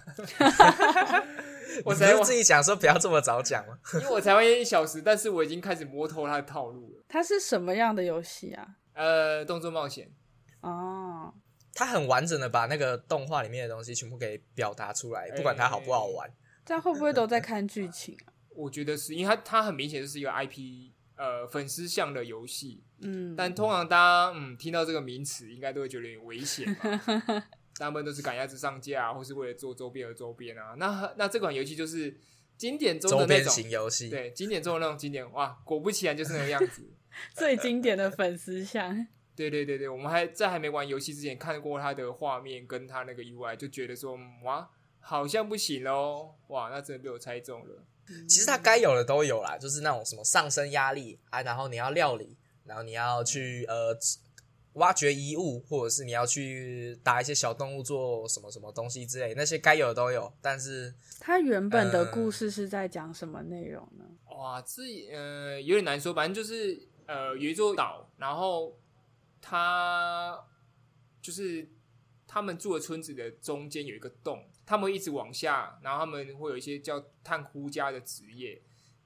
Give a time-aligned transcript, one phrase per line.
[1.84, 3.78] 我你才自己讲说不要这么早讲吗？
[3.94, 7.04] 因为我才玩一小时，但是我已经开始摸透它的套路了。
[7.08, 8.66] 它是什么样的游戏啊？
[8.94, 10.10] 呃，动作冒险，
[10.60, 11.32] 哦，
[11.74, 16.30] 他很完整的把那个动画里面的东西全部给表达出来，不管它好不好玩。
[16.64, 18.32] 这样会不会都在看剧情啊？
[18.54, 27.00] 我觉得是因为它它很明显就是一个 IP 呃粉丝向的游戏，嗯，但通常大家嗯听到这个名词，应该都会觉得有点危险嘛。
[27.78, 30.74] 大部分都是赶鸭子上架、啊，或是为了做周边而周边啊。
[30.78, 32.16] 那那这款游戏就是
[32.56, 35.30] 经典中的那种，型游戏，对，经典中的那种经典。
[35.32, 36.82] 哇，果不其然就是那个样子。
[37.36, 39.06] 最经典的粉丝像，
[39.36, 46.34] 对对对对，我们还在还没玩游戏之前看过它的画面跟它那个 UI，就觉得说嗯哇，好像不行喽。
[46.48, 47.84] 哇，那真的被我猜中了。
[48.28, 53.96] 其实它该有的都有啦，就是那种什么上升压力啊，然后你要料理，然后你要去呃
[54.74, 60.32] 挖掘遗物，或者是你要去打一些小动物做什么什么东西之类，那些该有的都有。
[60.40, 64.04] 但是它原本的故事是在讲什么内容呢？
[64.36, 68.76] 哇，这呃有点难说，反正就是呃有一座岛，然后
[69.40, 70.42] 它
[71.20, 71.68] 就是
[72.26, 78.60] 他们住的村子的中间有一个洞，他们会一直往下，然后他们会有一些叫探窟家的职业，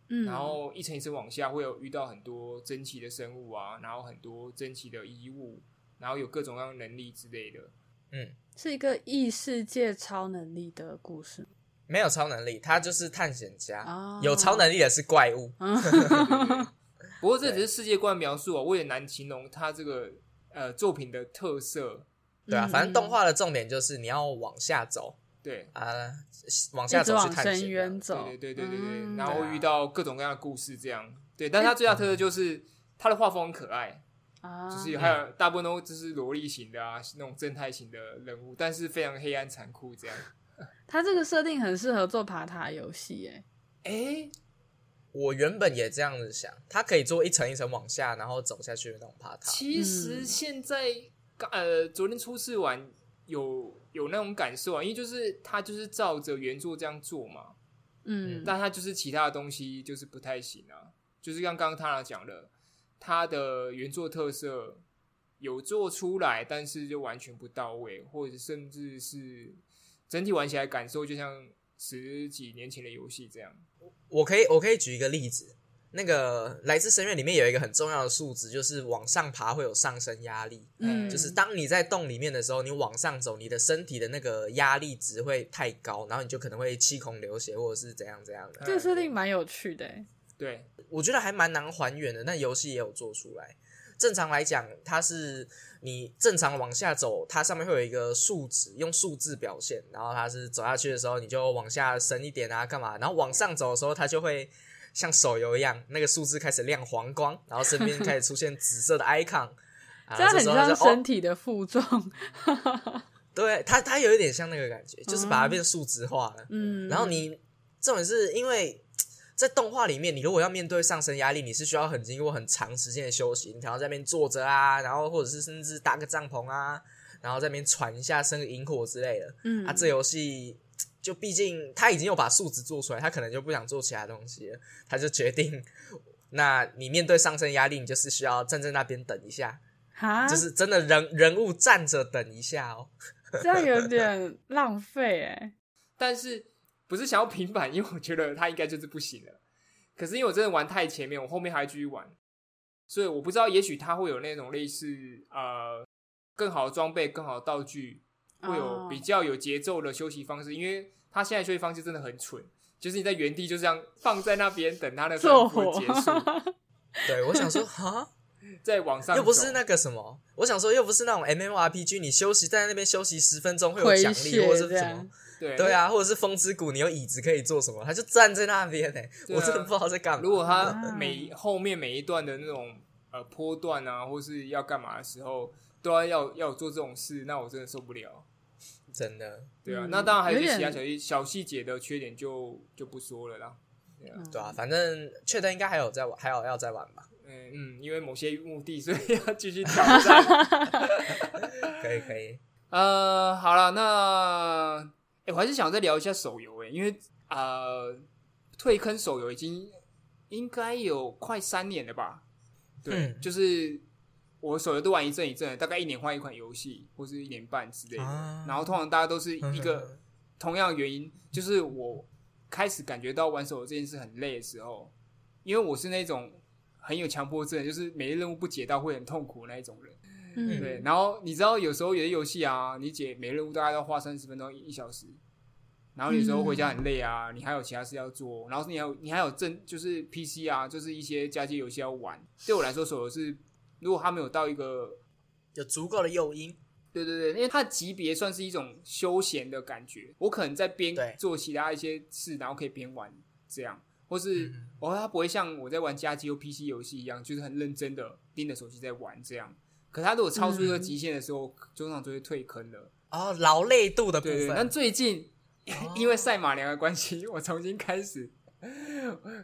[0.09, 5.61] 嗯，然后一层一层往下会有遇到很多珍奇的生物啊，然后很多珍奇的衣物，
[5.99, 7.61] 然后有各种各样的能力之类的。
[8.13, 11.47] 嗯是一个异世界超能力的故事。
[11.89, 13.85] 没有超能力，他就是探险家。
[13.85, 15.53] 哦有超能力的是怪物。
[17.21, 20.11] 不过这只是世界观描述啊，我也难形容他这个
[20.51, 22.07] 呃作品的特色。
[22.47, 26.11] 对啊，嗯反正动画的重点就是你要往下走对，啊，
[26.73, 28.25] 往下走去探险深渊这样。
[28.25, 31.49] 走，对对对对对对，嗯然后遇到各种各样的故事，这样对。
[31.49, 32.65] 但是它最大特色就是
[32.99, 34.03] 它的画风很可爱，
[34.41, 40.17] 啊，就是还有大部分都就是萝莉型的啊，那种正太型的人物，但是非常黑暗残酷这样。
[40.89, 43.45] 它这个设定很适合做爬塔游戏，哎，
[43.85, 44.29] 哎，
[45.13, 49.53] 我原本也这样子想，它可以做一层一层往下，然后走下去的那种爬塔。
[49.53, 50.87] 其实嗯现在
[51.37, 52.85] 刚呃昨天初次玩
[53.27, 57.57] 有有那种感受啊，因为就是他就是照着原作这样做嘛，
[58.05, 60.93] 嗯，但他就是其他的东西就是不太行啊，
[61.23, 62.51] 就是像刚刚他讲的，
[63.01, 64.79] 他的原作特色
[65.39, 69.55] 有做出来，但是就完全不到位，或者甚至是
[70.09, 73.57] 整体玩起来感受就像十几年前的游戏这样。
[74.09, 75.57] 我可以我可以举一个例子，
[75.97, 80.65] 那个来自深渊里面有一个很重要的数值，就是往上爬会有上升压力。
[80.79, 88.61] 嗯，就是当你在洞里面的时候，你往上走，你的身体的那个压力值会太高，然后你就可能会七孔流血，或者是怎样怎样的。
[88.67, 90.05] 这个设定蛮有趣的，哎，
[90.37, 93.57] 对，我觉得还蛮难还原的，那游戏也有做出来。
[93.99, 95.49] 正常来讲，它是
[95.81, 102.99] 你正常往下走，它上面会有一个数值，用数字表现，然后它是走下去的时候，你就往下伸一点啊，干嘛？
[102.99, 104.51] 然后往上走的时候，它就会
[104.97, 109.51] 像手游一样，那个数字开始亮黄光，然后身边开始出现紫色的 icon，
[110.07, 111.83] 啊这样很像身体的负重，
[113.35, 116.47] 对，它它有一点像那个感觉，就是把它变数值化了。
[116.49, 117.39] 嗯，然后你
[117.79, 118.83] 重点是因为
[119.35, 126.81] 在动画里面，你如果要面对上升压力，你是需要很经过很长时间的休息，你才能要在那边坐着啊，然后或者是甚至搭个帐篷啊，
[127.21, 129.35] 然后在那边喘一下、生个萤火之类的。
[129.45, 130.59] 嗯啊，这游戏
[131.07, 134.59] 就毕竟他已经有把数值做出来，他可能就不想做其他东西了，
[134.89, 135.63] 他就决定，
[136.31, 139.61] 那你面对上升压力，你就是需要站在那边等一下，
[139.95, 142.89] 哈，就是真的人人物站着等一下哦。
[143.41, 145.53] 这样有点浪费，哎，
[145.97, 146.45] 但是
[146.89, 149.41] 不是想要平板，因为我觉得他应该就是不行了。
[149.97, 152.05] 可是因为我真的玩太前面，我后面还继续玩，
[152.89, 154.89] 所以我不知道，也许他会有那种类似
[155.31, 155.87] 呃
[156.35, 158.03] 更好的装备、更好的道具，
[158.41, 160.53] 会有哦比较有节奏的休息方式。
[160.53, 162.45] 因为它现在休息方式真的很蠢，
[162.79, 166.11] 就是你在原地就这样放在那边等他的做分火结束，
[167.07, 168.07] 对，我想说，哈，
[168.63, 175.09] 在网上又不是那个什么，我想说又不是那种 MMORPG，你休息在那边休息十分钟会有奖励，或者是什么？，
[175.41, 175.73] 对对。
[175.73, 177.83] 啊，或者是风之谷，你有椅子可以做什么？
[177.83, 180.21] 他就站在那边呢、对啊我真的不知道在干嘛。
[180.23, 182.77] 如果它啊每后面每一段的那种
[183.11, 188.23] 呃坡段啊，或是要干嘛的时候，都要要要做这种事，那我真的受不了。
[188.97, 193.55] 真的，对啊，嗯那当然还有一些其他小细小细节的缺点就就不说了啦。
[194.33, 197.03] 对啊，反正确定应该还有在玩，还有要再玩吧？
[197.27, 200.25] 嗯嗯，因为某些目的，所以要继续挑战。
[201.83, 202.39] 可以可以，
[202.71, 204.79] 呃，好了，那
[205.27, 207.95] 哎、我还是想再聊一下手游哎，因为呃，
[208.57, 209.69] 退坑手游已经
[210.31, 212.23] 应该有快三年了吧？
[212.83, 213.79] 对，嗯就是
[214.47, 218.03] 我手游都玩一阵一阵，大概一年换一款游戏，或是一年半之类的。
[218.05, 219.99] 啊然后通常大家都是一个
[220.39, 222.07] 同样的原因，就是我
[222.49, 224.93] 开始感觉到玩手游这件事很累的时候，
[225.43, 226.33] 因为我是那种
[226.77, 229.95] 很有强迫症，就是每日任务不解到会很痛苦的那一种人。
[230.37, 235.07] 嗯，对，然后你知道有时候有些游戏啊，你解每日任务大概要花三十分钟一小时，
[235.95, 242.23] 然后有时候回家很累啊，你还有其他事要做，然后你还有你还有正就是 PC 啊，就是一些家机游戏要玩。
[242.47, 243.35] 对我来说，手游是
[243.81, 244.99] 如果他没有到一个
[245.55, 246.57] 有足够的诱因，
[246.93, 253.13] 对对对，因为它的级别算是一种休闲的感觉，我可能在边做其他一些事，然后可以边玩
[253.49, 254.69] 这样，或是嗯。
[254.81, 259.55] 哦，它不会像我在玩家机或 PC 游戏一样，就是很认真的盯着手机在玩这样。
[259.91, 262.91] 可他如果超出这个极限的时候，通常就会退坑了。
[263.11, 265.31] 哦，劳累度的部对对，但，最近
[265.67, 265.93] 哦。
[265.97, 268.31] 因为赛马娘的关系，我重新开始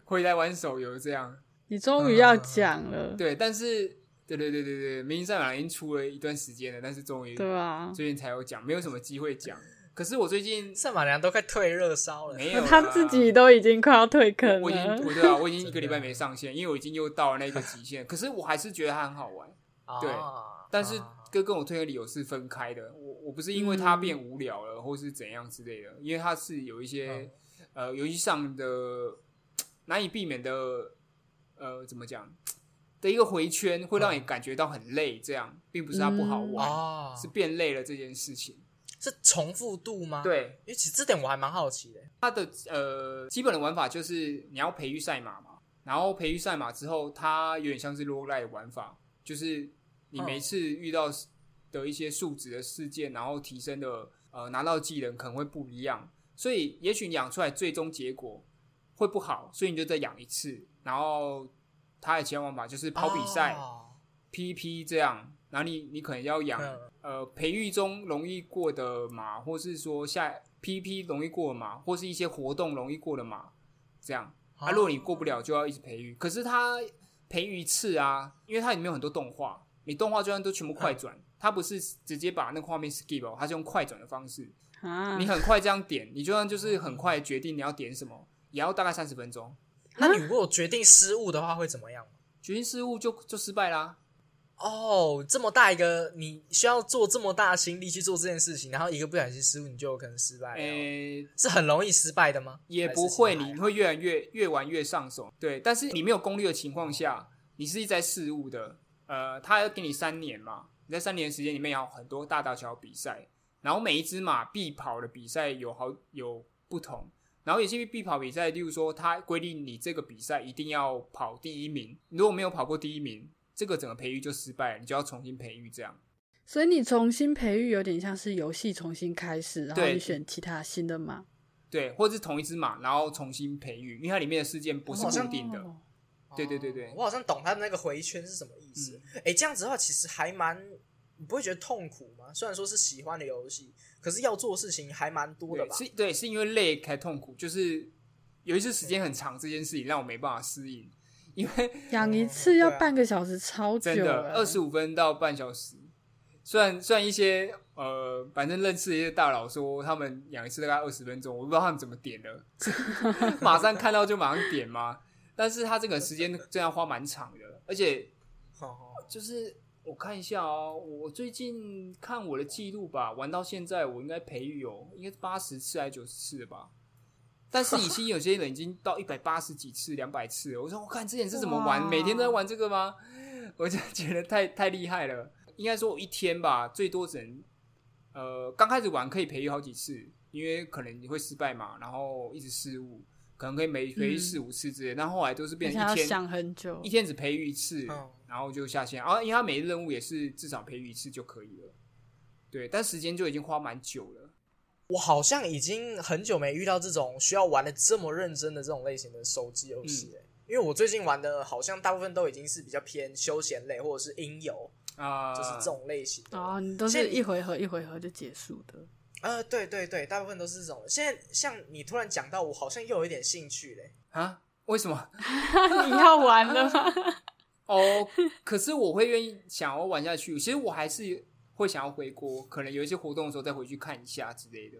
[0.05, 1.39] 回来玩手游这样。
[1.69, 4.02] 你终于要讲了，对，但是
[4.37, 9.59] 对对对对对，明星赛马娘已经出了一段时间了，但是终于对啊，最近才有讲，没有什么机会讲。
[9.95, 12.37] 可是我最近赛马良都快退热烧了。
[12.39, 14.97] 没有他自己都已经快要退坑我已经。
[15.05, 18.07] 我对啊，我已经 一个礼拜没上线，因为我已经又到了那个极限。
[18.07, 19.49] 可是我还是觉得它很好玩，
[20.01, 20.99] 对哦但是
[21.31, 22.95] 哥跟跟我退的理由是分开的。
[22.95, 27.31] 我我不是因为它变无聊了，或是怎样之类的，因为它是有一些、
[27.75, 28.65] 呃游戏上的
[29.85, 30.53] 难以避免的
[31.57, 32.27] 呃怎么讲
[33.03, 35.21] 的一个回圈，会让你感觉到很累。
[35.21, 38.57] 这样并不是它不好玩，哦，是变累了这件事情。
[38.99, 42.01] 是重复度吗？，对，因为其实这点我还蛮好奇的。
[42.21, 49.69] 它的呃基本的玩法就是你要培育赛马嘛，然后培育赛马之后，它有点像是 roguelike 的玩法，就是
[50.11, 51.11] 你每次遇到
[51.73, 58.45] 的一些数值的事件，然后提升的呃拿到技能可能会不一样，所以也许你养出来最终结果
[58.95, 61.53] 会不好，所以你就再养一次，然后
[62.03, 63.79] 它的其他玩法就是跑比赛、哦
[64.33, 73.51] PVP 这样，然后你你可能要养嗯呃培育中容易过的马，或是说下 PP 容易过的马，或是一些活动容易过的马，
[74.01, 74.35] 这样。
[74.57, 76.15] 啊，如果你过不了，就要一直培育。
[76.15, 76.79] 可是它
[77.29, 84.51] 培育一次啊，因为它里面有很多动画，你动画就算都全部快转，它不是直接把那个画面 skip 哦，它是用快转的方式。
[84.81, 89.55] 啊你，很快这样点，你就算就是很快决定你要点什么，也要大概三十分钟。
[89.99, 92.07] 那你如果决定失误的话，会怎么样？
[92.41, 93.99] 决定失误就就失败啦。
[94.57, 100.55] 哦，这么大一个，你需要做这么大的心力去做这件事情，然后一个不小心失误，你就有可能失败。
[100.55, 102.61] 诶、是很容易失败的吗？
[102.69, 105.33] 也不会，你会越来越越玩越上手。
[105.41, 108.79] 对，但是你没有攻略的情况下，你是一直在试误的。
[109.07, 113.29] 呃，他要给你三年嘛，你在三年时间里面有很多大大小小比赛，
[113.63, 117.11] 然后每一只马必跑的比赛有好有不同，
[117.45, 125.99] 然后有些必跑比赛，例如说它规定你这个比赛一定要跑第一名，如果没有跑过第一名，这个整个培育就失败了，你就要重新培育这样。
[126.45, 131.25] 所以你重新培育有点像是游戏重新开始，然后你选其他新的马，
[131.71, 135.61] 对，或者是同一只马，然后重新培育，因为它里面的事件不是固定的。
[135.61, 135.77] 哦
[136.35, 138.99] 对对对对哦我好像懂他的那个回圈是什么意思。
[139.23, 140.57] 哎、这样子的话，其实还蛮，
[141.23, 142.35] 你不会觉得痛苦吗？
[142.35, 145.77] 虽然说是喜欢的游戏，可是要做的事情还蛮多的对，吧？
[145.77, 147.89] 是，对，是因为累才痛苦，就是
[148.43, 150.91] 有一次时间很长，这件事情让我没办法适应，
[151.37, 155.77] 因为 养一次要半个小时，超久真的二十五分到半小时。
[156.43, 162.45] 虽然虽然一些呃，反正认识的一些大佬说他们养一次大概二十分钟，我不知道他们怎么点的，
[163.41, 164.99] 马上看到就马上点吗？
[165.37, 168.09] 但是他这个时间这样花蛮长的，而且
[168.59, 176.71] 哦就是我看一下哦，我最近看我的记录吧，玩到现在我应该培育有应该八十次还是九十次了吧。
[177.51, 180.63] 但是已经有些人已经到一百八十几次、两百次了。
[180.63, 182.95] 我说我看之前是怎么玩，每天都在玩这个吗？
[183.59, 185.31] 我就觉得太太厉害了。
[185.57, 187.45] 应该说我一天吧，最多只能
[188.15, 193.03] 呃刚开始玩可以培育好几次，因为可能你会失败嘛，然后一直失误，
[193.43, 194.95] 可能可以每培育四五次之类。
[194.95, 196.89] 但后来都是变成一天想很久一。
[196.89, 199.03] 天只培育一次，嗯然后就下线。
[199.03, 201.75] 啊，因为他每日任务也是至少培育一次就可以了。
[202.49, 204.31] 对，但时间就已经花蛮久了。
[204.87, 216.39] 我好像已经很久没遇到这种需要玩的这么认真的这种类型的手机游戏、欸因为我最近玩的好像大部分都已经是比较偏休闲类或者是音游，啊、就是这种类型的。
[216.39, 218.87] 哦，你都是一回合一回合就结束的。
[219.23, 220.85] 呃，对对对，大部分都是这种。
[220.87, 223.95] 现在像你突然讲到，我好像又有一点兴趣嘞。
[224.11, 224.43] 啊？
[224.67, 225.09] 为什么？
[225.87, 227.23] 你要玩了吗？
[227.67, 228.09] 哦，
[228.45, 230.39] 可是我会愿意想要玩下去。
[230.39, 231.25] 其实我还是
[231.55, 234.79] 会想要回国，可能有一些活动的时候再回去看一下之类的。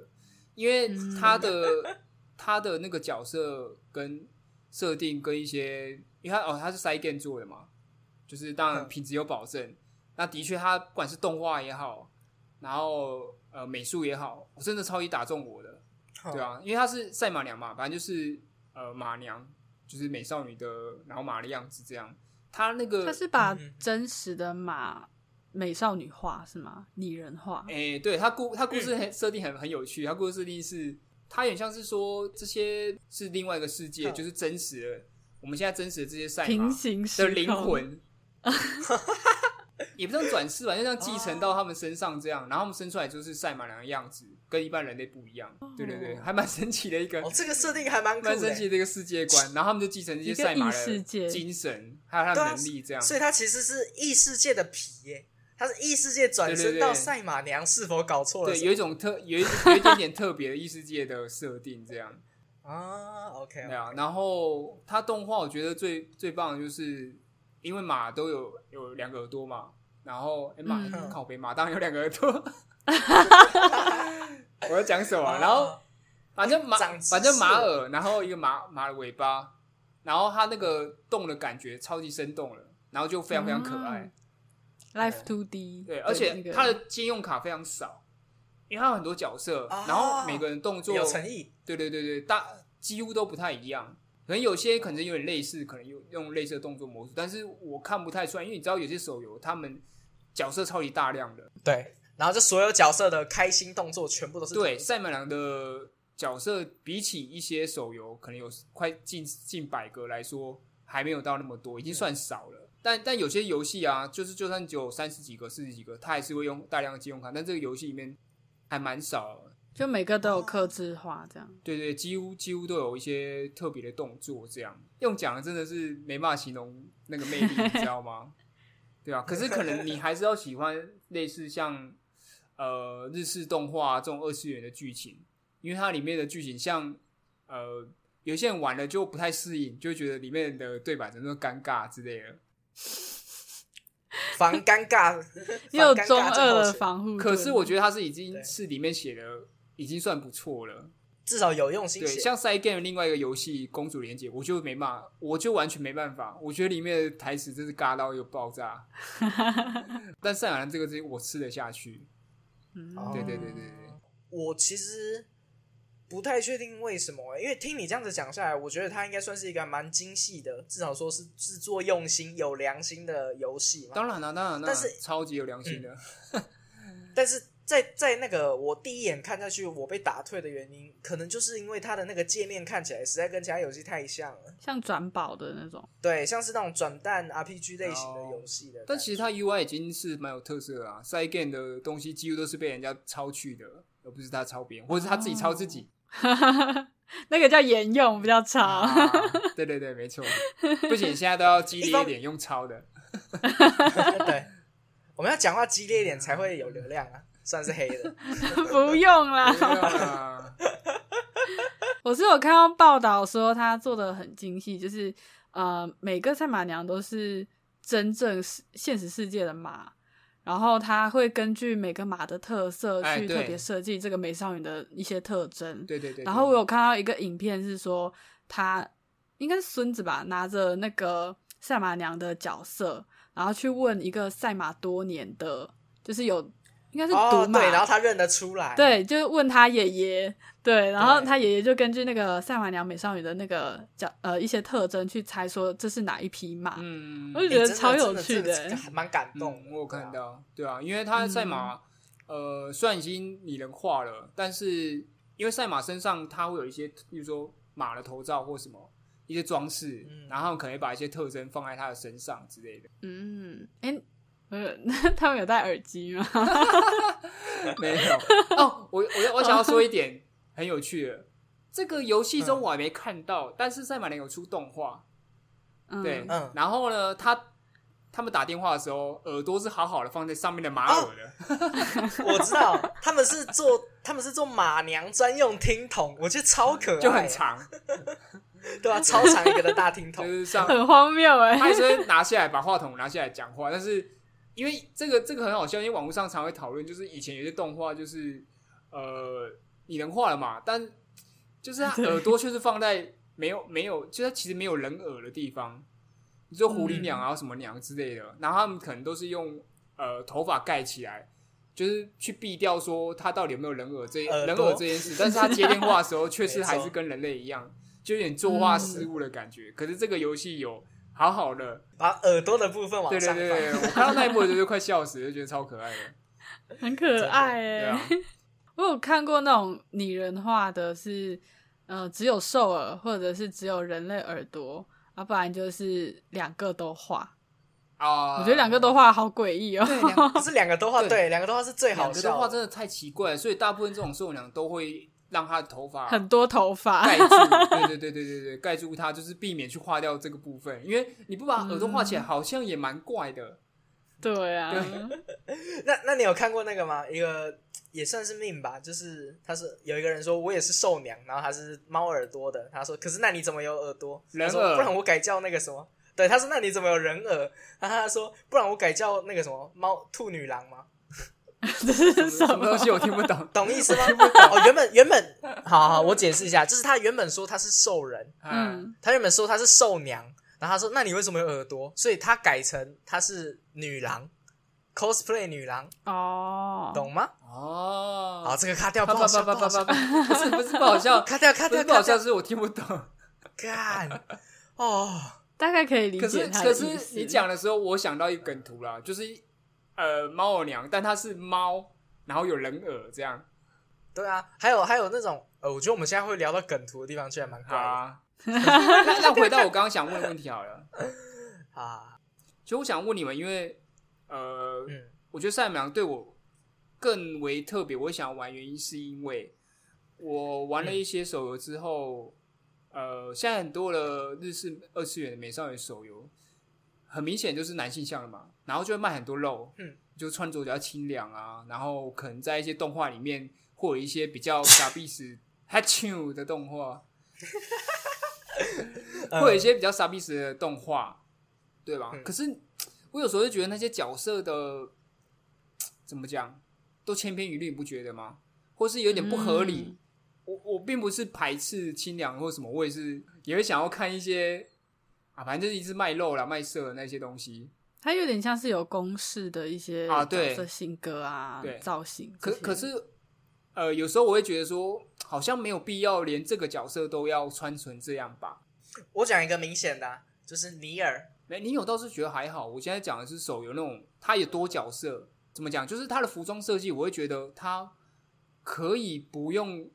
[0.55, 2.01] 因为他的
[2.37, 4.29] 他的那个角色跟
[4.71, 7.69] 设定跟一些，因为他哦他是 side game 做的嘛，
[8.27, 9.75] 就是当然嗯品质有保证。
[10.17, 12.11] 那的确，他不管是动画也好，
[12.61, 15.81] 然后呃美术也好，我真的超级打中我的。
[16.33, 18.41] 对啊，因为她是赛马娘嘛，反正就是
[18.75, 19.49] 呃马娘，
[19.87, 20.67] 就是美少女的，
[21.07, 22.15] 然后马的样子这样。
[22.51, 25.09] 她那个他是把嗯真实的马
[25.53, 26.87] 美少女化是吗？
[26.95, 27.65] 拟人化？
[27.69, 30.97] 哎、对他故他故事很设定很很有趣，他故事设定是，
[31.29, 35.05] 他有点像是说这些是另外一个世界，嗯就是真实的，
[35.41, 38.01] 我们现在真实的这些赛马平行时的灵，魂，
[40.03, 45.49] 也不像转世吧，就像继承到他们身上这样，然后他们生出来就是赛马娘的样子，跟一般人类不一样。
[45.77, 48.21] 对对对，还蛮神奇的一个哦，这个设定还蛮。
[48.21, 53.01] 蛮神奇的一个世界观，然后他们就继承这些赛马异世界的精神，还有他的能力这样。
[53.01, 55.25] 所以他其实是异世界的皮耶，
[55.57, 58.61] 他是异世界转身到赛马娘，是否搞错了对？
[58.65, 62.13] 有一种特有一有一点点特别的异世界的设定这样。
[62.63, 67.13] 啊，OK，对啊，然后它动画我觉得最最棒的就是，
[67.61, 69.71] 因为马都有有两个耳朵嘛，
[70.05, 71.11] 然后诶马、嗯。
[71.11, 72.45] 靠北马当然有两个耳朵，
[74.71, 75.39] 我要讲什么啊？
[75.41, 75.79] 然后
[76.35, 79.55] 反正马反正马耳，然后一个马马的尾巴，
[80.03, 84.11] 然后它那个动的感觉超级生动了，然后就非常非常可爱。
[84.95, 86.53] Life Two D，对，而且那个。
[86.53, 88.05] 它的借用卡非常少，
[88.69, 89.85] 因为它有很多角色，哦。
[89.89, 91.53] 然后每个人动作有诚意。
[91.65, 92.47] 对对对对，大
[92.79, 99.81] 几乎都不太一样，可能有些可能有点类似，可能有用类似的动作模式，但是我看不太出来，因为你知道有些手游他们
[100.35, 112.69] 角色超级大量的，对，然后就所有角色的开心动作全部都是对，赛马娘的角色比起一些手游可能有快近近百个来说，还没有到那么多，已经算少了。
[112.81, 118.17] 但但有些游戏啊，就是就算只有三十几个、四十几个，它还是会用大量的信用卡，但这个游戏里面
[118.69, 119.53] 还蛮少的。
[119.73, 121.49] 就每个都有克制化这样。
[121.63, 128.33] 对对，几乎几乎都有一些特别的动作，这样用讲的真的是没办法形容那个魅力， 你知道吗？
[129.05, 131.93] 对啊，可是可能你还是要喜欢类似像
[132.57, 135.19] 呃日式动画这种二次元的剧情，
[135.61, 136.95] 因为它里面的剧情像
[137.47, 137.87] 呃
[138.25, 142.39] 有些人玩了就不太适应，就会觉得里面的对白怎么那么尴尬之类的。
[144.37, 145.17] 防尴尬，
[145.73, 147.17] 又中二的防护。
[147.17, 149.23] 可是我觉得它是已经是里面写的
[149.77, 150.91] 已经算不错了。
[151.25, 152.21] 至少有用心对，写。
[152.21, 156.39] 像 Side Game 另外一个游戏《公主连结》，我就没办法，我就完全没办法。
[156.43, 158.87] 我觉得里面的台词真是尬到一个爆炸。
[160.21, 162.07] 但赛亚人这个东西我吃得下去。
[163.13, 163.91] 对对对对对，
[164.31, 165.27] 我其实
[166.09, 173.95] 不太确定为什么、欸因为听你这样子讲下来，我觉得它应该算是一个蛮精细的，至少说是制作用心、有良心的游戏嘛。
[173.95, 175.97] 当然了、当然了，但是超级有良心的。
[177.15, 184.55] 但是在在那个我第一眼看下去，我被打退的原因，可能就是因为它的那个界面看起来实在跟其他游戏太像了。
[184.61, 188.85] 像转宝的那种，对，像是那种转蛋 RPG 类型的游戏的。
[188.87, 193.65] 但其实它 UI 已经是蛮有特色的啊，Side Game 的东西几乎都是被人家抄去的，
[194.03, 195.89] 而不是他抄别人，或者是他自己抄自己。
[197.29, 198.61] 那个叫沿用，比较抄。
[198.61, 199.11] 啊，
[199.55, 200.25] 对对对，没错。
[200.89, 202.85] 不行，现在都要激烈一点，用抄的。
[204.27, 204.45] 对，
[205.17, 208.15] 我们要讲话激烈一点才会有流量啊，算是黑的。
[208.71, 210.55] 不用啦，
[212.03, 215.15] 我是有看到报道说他做的很精细，就是
[215.53, 217.47] 呃每个赛马娘都是
[217.81, 219.93] 真正是现实世界的马，
[220.43, 225.87] 然后他会根据每个马的特色去特别设计这个美少女的一些特征。
[225.87, 226.25] 对对对。
[226.25, 228.13] 然后我有看到一个影片是说
[228.49, 228.89] 他
[229.39, 235.69] 应该是孙子吧，拿着那个赛马娘的角色，然后去问一个赛马多年的，
[236.03, 236.51] 就是有
[236.93, 249.63] 应该是哦，赌马，对，然后他认得出来。，对，就是问他爷爷，对，然后他爷爷就根据那个赛马娘美少女的那个角呃一些特征去猜说这是哪一匹马，嗯，我就觉得超有趣的还蛮感动。
[249.67, 250.13] 嗯，我有看。
[250.13, 251.81] 到，对啊，因为他赛马，
[252.27, 255.05] 嗯呃，虽然已经拟人化了，但是
[255.37, 258.93] 因为赛马身上它会有一些，比如说马的头罩或什么
[259.27, 262.89] 一些装饰，嗯然后可能把一些特征放在它的身上之类的。
[263.03, 263.99] 嗯，哎、
[264.53, 264.77] 呃，
[265.17, 266.27] 他们有戴耳机吗？
[267.81, 268.15] 没有。
[268.59, 270.21] 哦，我我我想要说一点
[270.55, 271.25] 很有趣的，
[271.73, 275.05] 这个游戏中我还没看到，但是赛马娘有出动画，
[275.89, 276.51] 嗯、对，嗯。
[276.55, 277.47] 然后呢，他
[278.13, 283.67] 他们打电话的时候，耳朵是好好的放在上面的马耳的，我知道他们是做
[284.05, 287.59] 他们是做马娘专用听筒，我觉得超可爱，就很，长，
[288.83, 294.19] 对啊，超长一个的大听筒就筒，是上很荒谬哎、他还是拿下来把话筒拿下来讲话，但是
[294.55, 298.45] 因为这个这个很好笑，因为网络上常会讨论，就是以前有些动画就是
[298.91, 299.51] 呃
[299.87, 300.89] 拟人化了嘛，但
[301.61, 305.83] 就是他耳朵却是放在没有没有，就是它其实没有人耳的地方，
[306.49, 309.61] 你说狐狸娘啊什么娘之类的，然后他们可能都是用
[309.97, 311.29] 呃头发盖起来。
[311.75, 319.73] 就是去避掉说他到底有没有人耳这人耳这件事，但是他接电话的时候确实还是跟人类一样，就有点作画失误的感觉。
[319.73, 326.77] 可是这个游戏有好好的把耳朵的部分往对对上放，对对，我看到那一幕的时候就快笑死了，就觉得超可爱的。
[326.81, 328.01] 很可爱哎、对啊，
[328.77, 331.39] 我有看过那种拟人化的是，
[331.87, 334.85] 呃，只有兽耳或者是只有人类耳朵，
[335.17, 337.37] 要、不然就是两个都画。
[337.99, 339.85] 啊，我觉得两个都画好诡异哦。
[339.87, 342.49] 对两是两个都画， 对对，两个都画是最好两个的笑的。
[342.49, 347.27] 真的太奇怪了，所以大部分这种兽娘都会让他的头发很多头发，盖住，
[347.71, 353.59] 对对对对对对，盖住它，就是避免去化掉这个部分，因为你不把耳朵画起来，好像也蛮怪的。
[354.21, 354.73] 对啊，
[355.85, 357.09] 那那你有看过那个吗？
[357.09, 357.59] 一个
[357.91, 364.23] 也算是命吧，就是他是有一个人说我也是兽娘，然后他是猫耳朵的，他说可是那你怎么有耳朵？
[364.31, 365.89] 人耳不然我改叫那个什么？
[366.15, 367.51] 对，他说那你怎么有人耳？
[367.81, 370.85] 然后他说不然我改叫那个什么猫兔女郎吗？
[371.87, 372.91] 这是什什么东西？
[372.91, 373.49] 我听不懂。
[373.53, 374.05] 懂意思吗？
[374.51, 380.25] 哦，原本原本，好好，我解释一下，就是他原本说他是兽人，嗯，嗯，他原本说他是兽娘，
[380.59, 381.93] 然后他说那你为什么有耳朵？
[381.95, 384.29] 所以他改成他是女郎
[384.95, 387.29] ，cosplay 女郎，哦，懂吗？
[387.55, 389.95] 哦，好，这个卡掉，啪不好笑，不好笑，不
[390.35, 392.85] 是不是不好笑，卡掉，卡掉，不好笑，是我听不懂。
[393.57, 394.09] 干，
[394.77, 395.21] 哦，
[395.57, 397.15] 大概可以理可是解可是的意思。
[397.15, 399.23] 你讲的时候，我想到一个梗图啦，就是
[400.03, 401.95] 呃猫耳娘，但它是猫，
[402.27, 403.45] 然后有人耳这样。
[404.15, 407.79] 对啊，还有还有那种，呃，我觉得我们现在会聊到梗图的地方，居然蛮怪的。
[407.79, 408.19] 啊。
[408.45, 410.85] 那那回到我刚刚想问的问题好了，
[411.75, 412.19] 啊，
[412.65, 413.81] 其实我想问你们，因为
[414.27, 416.37] 呃，嗯我觉得赛马娘对我
[416.99, 419.57] 更为特别，我想要玩原因是因为
[420.17, 422.35] 我玩了一些手游之后，
[422.91, 426.29] 呃，现在很多的日式二次元的美少女手游，
[427.13, 437.05] 很明显就是男性向的嘛，然后就会卖很多肉，嗯，就穿着比较清凉啊，然后可能在一些动画里面或有一些比较傻逼死 h a c h 的动画，
[439.31, 441.23] 会有一些比较傻逼死的动画，
[441.85, 442.11] 对吧？
[442.15, 442.59] 嗯可是
[443.11, 444.89] 我有时候就觉得那些角色的
[446.07, 446.59] 怎么讲，
[447.05, 448.39] 都千篇一律，你不觉得吗？
[448.75, 449.85] 或是有点不合理。
[449.89, 449.99] 嗯
[450.45, 454.69] 我我并不是排斥清凉或什么，我也是也会想要看一些
[455.35, 457.71] 啊，反正就是一直卖肉啦、卖色的那些东西。
[458.01, 462.53] 它有点像是有公式的一些啊对角色性格啊、对造型可。
[462.57, 462.87] 可是，
[463.75, 468.61] 呃，有时候我会觉得说，好像没有必要连这个角色都要穿成这样吧。
[469.13, 472.67] 我讲一个明显的啊、就是尼尔，没，你有倒是觉得还好。
[472.67, 475.87] 我现在讲的是手游那种，它有多角色，怎么讲？
[475.87, 477.93] 就是它的服装设计，我会觉得它
[478.63, 479.89] 可以不用，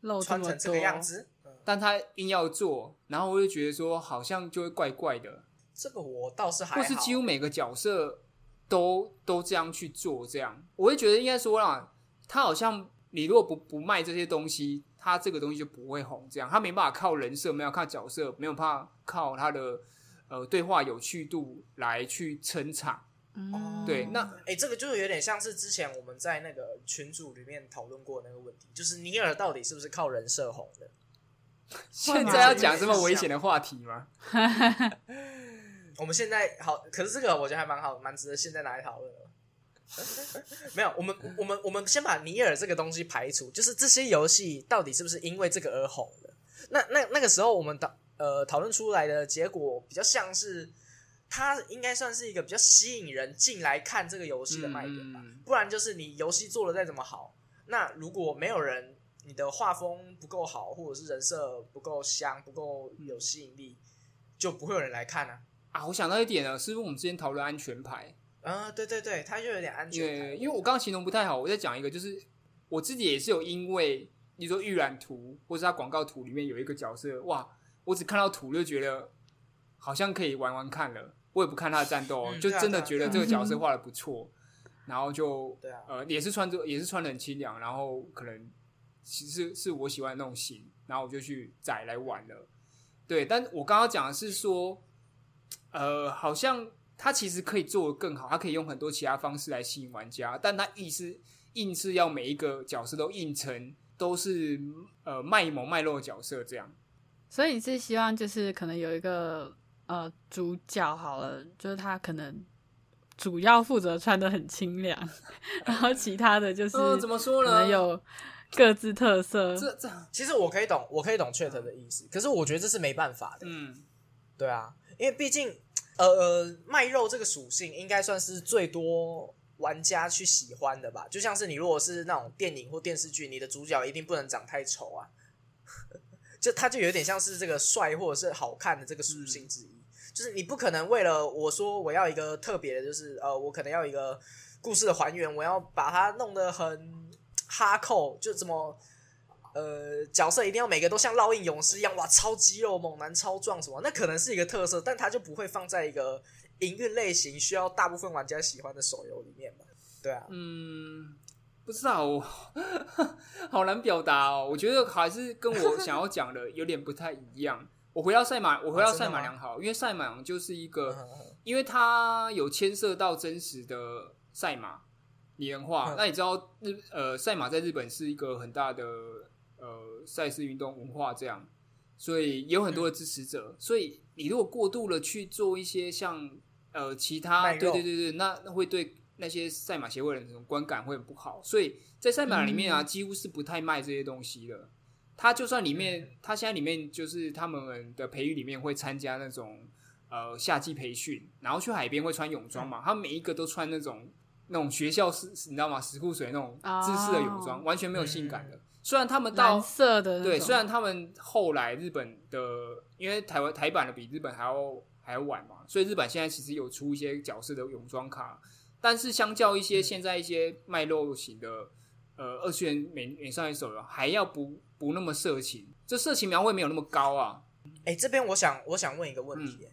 [0.00, 1.33] 露穿成这个样子，嗯
[1.64, 8.20] 但他硬要做，然后我就觉得说，好像就会怪怪的，这个我倒是还好，或是几乎每个角色
[8.68, 10.62] 都都这样去做，这样。
[10.76, 11.92] 我会觉得应该说啦，
[12.28, 16.48] 他好像你如果不不卖这些东西，他这个东西就不会红，这样。
[16.50, 19.80] 他没办法靠人设，没有靠角色，没有办法靠他的
[20.28, 23.04] 呃对话有趣度来去撑场。
[23.36, 30.88] 嗯，对那哎、这个就有点像是之前我们在那个群组里面讨论过那个问题，就是尼尔到底是不是靠人设红的？
[31.90, 34.06] 现在要讲这么危险的话题吗？
[35.98, 39.18] 我们现在好，可是这个我觉得还蛮好，蛮值得现在拿来讨论的。
[40.74, 46.34] 没有，我们我们我们先把尼尔这个东西排除，就是这些游戏到底是不是因为这个而红的？
[46.70, 50.68] 那那那个时候我们讨呃讨论出来的结果比较像是，
[51.28, 55.20] 它应该算是一个比较吸引人进来看这个游戏的卖点吧。
[55.22, 63.76] 嗯不然就是你游戏做的再怎么好，那如果没有人，你的画风不够好，或者是人设不够香、不够有吸引力，
[64.38, 65.40] 就不会有人来看啊。
[65.72, 68.14] 啊，我想到一点了，是不是我们之前讨论安全牌？
[68.42, 72.22] 啊、对对对，它就有点安全牌为因为我刚刚形容不太好，我再讲一个，就是
[72.68, 77.48] 我自己也是有因为你说预览图或是它广告图里面有一个角色，哇，
[77.84, 79.10] 我只看到图就觉得
[79.78, 84.30] 好像可以玩玩看了，我也不看他的战斗就真的觉得这个角色画的不错，
[84.86, 88.50] 然后就 对啊呃也是穿着也是穿的很清凉，然后可能
[89.04, 92.48] 其实是我喜欢那种型，然后我就去载来玩了。
[93.06, 94.82] 对，但我刚刚讲的是说，
[95.70, 101.14] 呃，好像它其实可以做得更好，它可以用很多其他方式来吸引玩家，但它意思
[101.52, 104.58] 硬是要每一个角色都硬成都是
[105.04, 106.74] 呃卖萌卖肉的角色这样。
[107.28, 109.54] 所以你是希望就是可能有一个
[109.86, 112.42] 呃主角好了，就是他可能
[113.16, 114.96] 主要负责穿的很清凉，
[115.66, 117.60] 然后其他的就是呃，怎么说可呢？
[117.60, 118.02] 能有
[118.56, 119.56] 各自特色。
[119.56, 123.46] 这这其实我可以懂，我可以懂 Chat 的意思，可是我觉得这是没办法的。
[123.48, 123.84] 嗯
[124.36, 125.48] 对啊，因为毕竟
[125.96, 131.06] 呃呃卖肉这个属性应该算是最多玩家去喜欢的吧。
[131.08, 135.06] 就像是你如果是那种电影或电视剧，你的主角一定不能长太丑啊，
[136.40, 139.80] 就他就有点像是这个帅或者是好看的这个属性之一。
[140.12, 144.18] 就是你不可能为了我说我要一个特别的，就是呃，我可能要一个
[144.60, 147.03] 故事的还原，我要把它弄得很
[147.56, 148.76] 哈扣，就怎么
[149.54, 156.20] 呃角色一定要每个都像烙印勇士一样，哇，超肌肉猛男、超壮什么，那可能是一个特色，但它就不会放在一个
[156.58, 159.64] 营运类型需要大部分玩家喜欢的手游里面嘛？
[160.02, 161.16] 对啊，嗯，
[161.64, 162.20] 不知道，我
[163.50, 164.48] 好难表达哦。
[164.50, 167.66] 我觉得还是跟我想要讲的有点不太一样。
[167.92, 173.76] 我回到赛马，我回到赛马良好，因为赛马娘就是一个，嗯因为它有牵涉到真实的
[174.32, 174.80] 赛马
[175.36, 175.94] 拟人化。
[175.94, 178.84] 嗯那你知道日呃赛马在日本是一个很大的
[179.58, 181.48] 呃赛事运动文化，这样，
[181.96, 183.56] 所以有很多的支持者。
[183.58, 186.30] 所以你如果过度的去做一些像
[186.72, 191.40] 呃其他对对对对，那那会对那些赛马协会的那种观感会很不好。
[191.42, 194.68] 所以在赛马里面啊，嗯几乎是不太卖这些东西的。
[195.16, 199.68] 他就算里面，他现在里面就是他们的培育里面会参加那种
[200.10, 204.12] 呃夏季培训，然后去海边会穿泳装嘛，他每一个都穿那种
[204.48, 205.80] 那种学校是你知道吗？
[205.80, 208.60] 石库水那种制式的泳装，完全没有性感的。
[208.82, 212.38] 虽然他们到色的对，虽然他们后来日本的，
[212.98, 218.38] 因为台湾台版的比日本还要还要晚嘛，所以日本现在其实有出一些角色的泳装卡，
[218.80, 221.48] 但是相较一些现在一些卖肉型的
[222.16, 227.40] 呃二次元美美少女手游，还要不不那么色情，这色情描绘没有那么高啊。
[227.86, 229.46] 哎、这边我想我想问一个问嗯。
[229.46, 229.66] 题、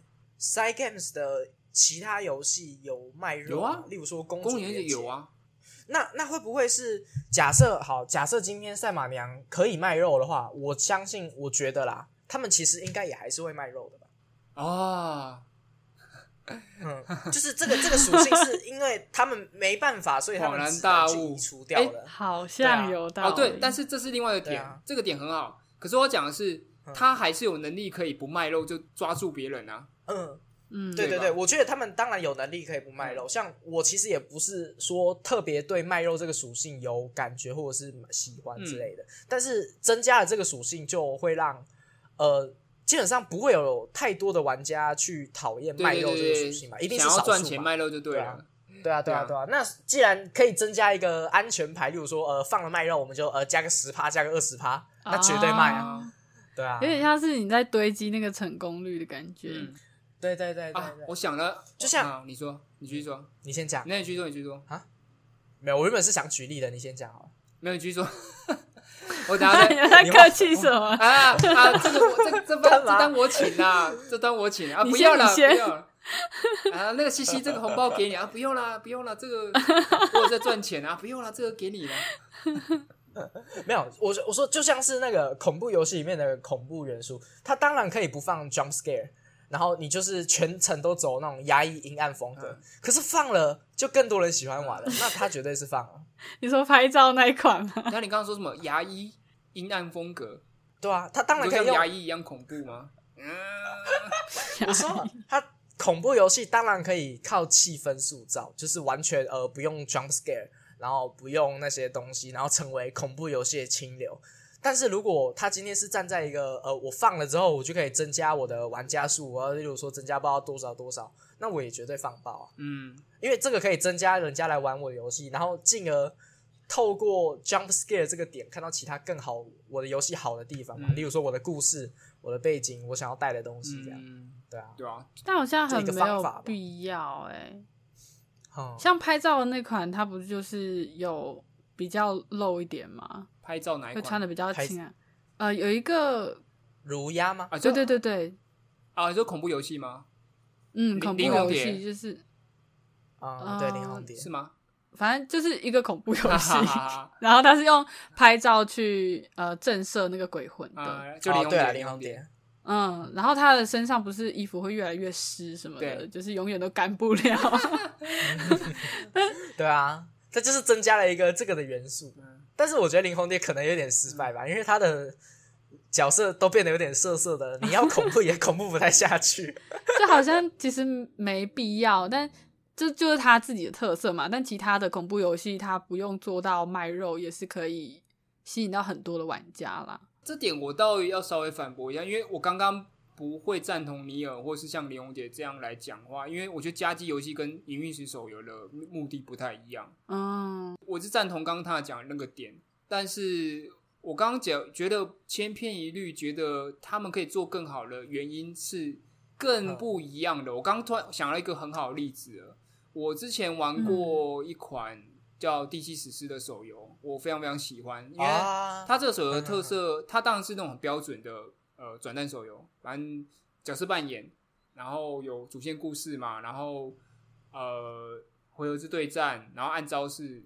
[0.56, 5.28] y Games 的其他游戏有卖肉有啊例如说公主公园也有啊，
[5.88, 8.04] 那那会不会是假设好？
[8.04, 14.06] 假设今天赛马娘可以卖肉的话，我相信，我觉得啦，他们其实应该也还是会卖肉的吧？
[14.62, 15.42] 啊，
[16.80, 22.04] 嗯，就是这个这个属性是 因为他们没办法，所以他们恍然大悟除掉的。
[22.06, 23.32] 好像有道理。
[23.32, 25.60] 哦对，但是这是另外一个点，对啊这个点很好。
[25.78, 26.54] 可是我讲的是，
[26.86, 29.86] 嗯他还是有能力可以不卖肉就抓住别人啊。
[30.06, 30.40] 嗯，
[30.72, 33.28] 嗯，对对对，我觉得他们当然有能力可以不卖肉。
[33.28, 41.64] 像我其实也不是说特别对卖肉这个属性有感觉或者是喜欢之类的，但是增加了这个属性就会让
[42.16, 42.52] 呃。
[42.84, 48.38] 基本上不会有太多的玩家去讨厌对卖肉这个属性嘛，一定是少数嘛赚钱卖肉就对对了啊。
[48.82, 49.46] 对啊，对啊，对对啊。
[49.48, 55.78] 那既然可以增加一个安全牌，例如说，呃，放了卖肉，我们就呃加个十趴，加个二十趴，那绝对卖啊。
[55.78, 56.12] 啊
[56.54, 59.50] 对啊有，点像是你在堆积那个成功率的感觉。
[60.22, 61.04] 嗯对对对对啊对，。
[61.08, 64.62] 我想了，就像啊你说，你继续说，你先讲，那你继续说，你继续说，
[65.58, 67.28] 没有，我原本是想举例的，你先讲好了。
[67.60, 68.08] 没有你继续说。
[69.28, 70.78] 我等下你再在客气什么？
[70.80, 75.88] 啊啊，这个我这 这干嘛这单我请啦，这单我请啊，你先不要了，你先不要了。
[76.72, 78.26] 啊，那个西西，这个红包给你啊！
[78.26, 79.52] 不用啦，不用啦，这个
[80.14, 80.96] 我有在赚钱啊！
[81.00, 81.92] 不用啦，这个给你了。
[83.66, 89.10] 没有，我我说就像是那个恐怖游戏里面的恐怖元素，它当然可以不放 jump scare，
[89.52, 96.00] 然后你就是全程都走那种压抑阴暗风格，嗯可是放了就更多人喜欢玩了，那他绝对是放了。
[96.40, 97.72] 你说拍照那一款吗？
[97.92, 99.12] 那你刚刚说什么牙医
[99.52, 100.40] 阴暗风格？
[100.80, 102.88] 对啊，他当然可以用牙医一样恐怖吗？
[103.16, 103.28] 嗯，
[104.66, 105.44] 我说他，
[105.76, 114.18] 恐怖游戏当然可以靠气氛塑造，就是完全呃不用 jump scare，然后不用那些东西，然后成为恐怖游戏的清流。
[114.62, 126.14] 但是如果他今天是站在一个呃，我放了之后，我就可以增加我的玩家数，我要例如说增加不知道多少多少，那我也绝对放爆啊，嗯，因为这个可以增加人家来玩我的游戏，然后进而
[126.68, 130.94] 透过 jump scare 这个点看到其他更好我的游戏好的地方嘛，嗯。
[130.96, 136.42] 例如说我的故事、我的背景、我想要带的东西这样，嗯，对啊，对啊，但好像很这一个没有方法吧。
[136.44, 137.60] 必要哎、
[138.56, 138.76] 嗯。
[138.78, 141.44] 像拍照的那款，它不就是有
[141.74, 143.26] 比较露一点吗？
[143.42, 144.02] 拍照哪一款？
[144.02, 144.92] 会穿的比较拍轻啊。
[145.38, 146.40] 呃，有一个，
[146.84, 147.48] 如鸦吗？
[147.50, 148.36] 啊，就对对对对，
[148.94, 150.04] 啊，就恐怖游戏吗？
[150.74, 152.18] 嗯，恐怖游戏就是，
[153.18, 154.52] 啊、对，呃林红蝶是吗？
[154.92, 156.52] 反正就是一个恐怖游哈戏
[157.20, 160.82] 然后他是用拍照去呃震慑那个鬼魂的。
[160.82, 162.26] 啊，就林红蝶，哦对啊，林红蝶林红蝶，
[162.64, 167.38] 嗯，然后他的身上不是衣服会越来越湿什么的，就是永远都干不了。
[169.56, 172.14] 对啊，这就是增加了一个这个的元素。
[172.56, 175.14] 但是我觉得林红蝶可能有点失败吧，因为他的
[175.90, 179.54] 角色都变得有点涩涩的， 你要恐怖也恐怖不太下去。
[179.98, 180.84] 就好像其实
[181.16, 182.28] 没必要，但
[182.74, 184.28] 这就是他自己的特色嘛。
[184.28, 188.02] 但其他的恐怖游戏，他不用做到卖肉，也是可以
[188.44, 190.00] 吸引到很多的玩家啦。
[190.24, 199.92] 这点我倒要稍微反驳一下，因为我刚刚不会赞同尼尔或是像林红姐这样来讲话，因为我觉得家机游戏跟营运式手游的目的不太一样。
[200.06, 202.54] 嗯，我是赞同刚刚他讲的那个点，
[202.88, 203.70] 但是
[204.00, 208.98] 我刚刚讲觉得千篇一律，觉得他们可以做更好的原因是
[209.36, 210.54] 更不一样的。
[210.54, 212.56] 我刚刚突然想到一个很好的例子了，
[212.92, 215.02] 我之前玩过一款
[215.38, 221.30] 叫《地七史诗》的手游，我非常非常喜欢，因为啊，它这个手游的特色，它当然是那种很标准的
[221.82, 223.26] 呃转蛋手游，反正
[223.64, 224.30] 角色扮演，
[224.74, 226.94] 然后有主线故事嘛，然后
[227.50, 230.44] 呃回合制对战，然后按招式，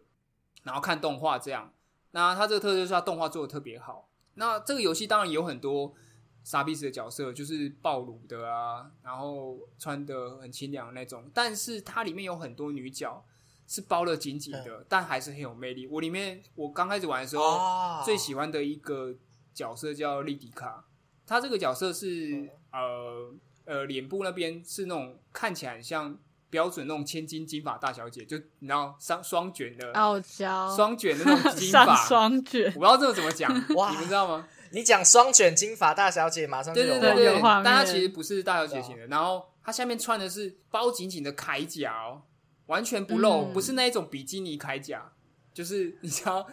[0.63, 1.71] 然后看动画这样。
[2.13, 4.09] 那它这个特色就是它动画做的特别好。
[4.37, 5.93] 那这个游戏当然有很多
[6.43, 13.23] 傻逼死的角色，就是暴露的啊，然后穿的很清凉的那种，但是它里面有很多女角
[13.67, 15.87] 是包的紧紧的，但还是很有魅力。
[15.87, 19.15] 我里面我刚开始玩的时候，哦最喜欢的一个
[19.53, 20.85] 角色叫莉迪卡，
[21.27, 23.35] 她这个角色是、呃
[23.65, 26.17] 呃脸部那边是那种看起来很像
[26.49, 32.73] 标准那种千金金发大小姐，就你知道双双卷的、傲娇，双卷的那种金上发， 双卷。
[32.77, 33.91] 我，不知道这个怎么讲， 哇。
[33.91, 34.49] 你们知道吗？
[34.71, 42.23] 你讲双卷金发大小姐，马上就有画对对但她其实不是大小姐型的，然后她下面穿的是包紧紧的铠甲哦，
[42.67, 43.53] 完全不露，嗯。
[43.53, 45.11] 不是那一种比基尼铠甲，
[45.53, 46.47] 就是你知道。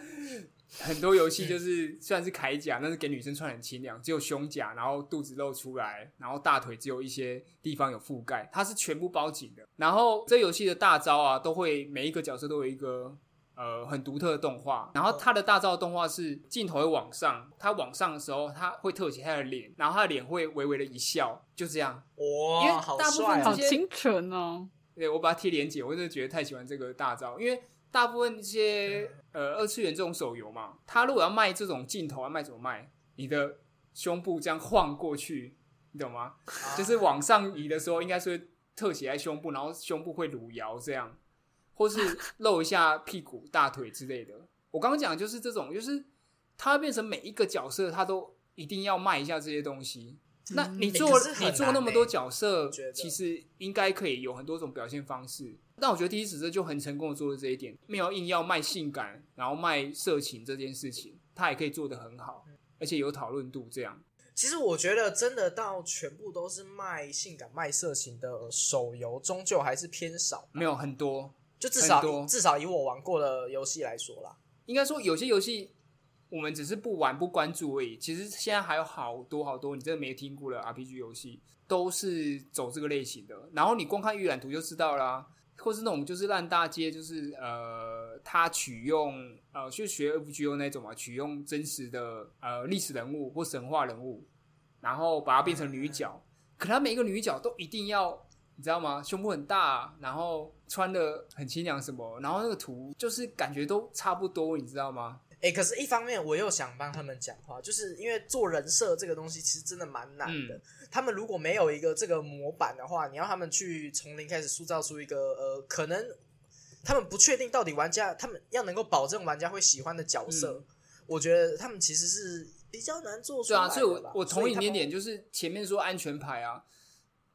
[0.80, 9.66] 很多游戏就是虽然是铠甲，但是给女生穿很清凉，只有胸甲，然后肚子露出来，然后大腿只有一些地方有覆盖，它是全部包紧的。
[9.76, 13.16] 然后这游戏的大招啊，都会每一个角色都有一个
[13.56, 22.02] 呃很独特的动画，然后它的大招的动画是镜头会往上，它往上的时候，它会特写他的脸，然后他的脸会微微的一笑，就这样。
[22.16, 23.44] 因为哇，大部分帅啊！
[23.44, 24.68] 好清纯哦。
[24.96, 27.60] 对我把它贴连结，我真的觉得太喜欢这个大招，因为
[27.94, 32.90] 大部分一些呃二次元这种手游嘛，他如果要卖这种镜头，要卖怎么卖？
[33.14, 33.58] 你的
[33.94, 35.54] 胸部这样晃过去，
[35.92, 36.34] 你懂吗？
[36.76, 41.16] 就是往上移的时候，应该是会特写在胸部，然后胸部会撸摇这样，
[41.74, 44.34] 或是露一下屁股、大腿之类的。
[44.72, 46.04] 我刚刚讲的就是这种，就是
[46.58, 50.18] 它变成每一个角色，它都一定要卖一下这些东西。
[50.50, 55.56] 那你做、你做那么多欸角色，其实应该可以有很多种表现方式。
[55.80, 62.44] 但我觉得第一史册就很成功的做了这一点，没有硬要卖性感，然后卖色情这件事情，他也可以做得很好，
[62.78, 63.68] 而且有讨论度。
[63.70, 64.00] 这样，
[64.34, 70.48] 其实我觉得真的到全部都是卖性感、卖色情的手游，终究还是偏少。
[70.52, 75.72] 没有很多，就至少至少以我玩过的游戏来说啦，应该说有些游戏
[76.28, 77.98] 我们只是不玩不关注而已。
[77.98, 83.50] 其实现在还有好多好多你真的没听过的 RPG 游戏，都是走这个类型的。
[83.52, 85.26] 然后你光看预览图就知道啦，
[85.64, 94.22] 或是那种就是烂大街，就是呃，他取用呃，就学 FGO 那种嘛，取用真实的呃历史人物或神话人物，
[94.82, 96.22] 然后把它变成女角。
[96.58, 99.02] 可他每一个女角都一定要，你知道吗？
[99.02, 105.20] 胸部很大，然后穿的很清凉什么，然后那个图就是感觉都差不多，你知道吗？
[105.40, 110.58] 哎、可是，一方面我又想帮他们讲话，就是因为做人设这个东西其实真的蛮难的。
[110.94, 116.00] 他们如果没有一个这个模板的话，你要他们去从零开始塑造出一个呃，可能
[116.84, 120.64] 他们不确定到底玩家他们要能够保证玩家会喜欢的角色，
[121.08, 126.64] 我觉得他们其实是比较难做出对啊，所以我我同一他们点点，就是前面说安全牌啊，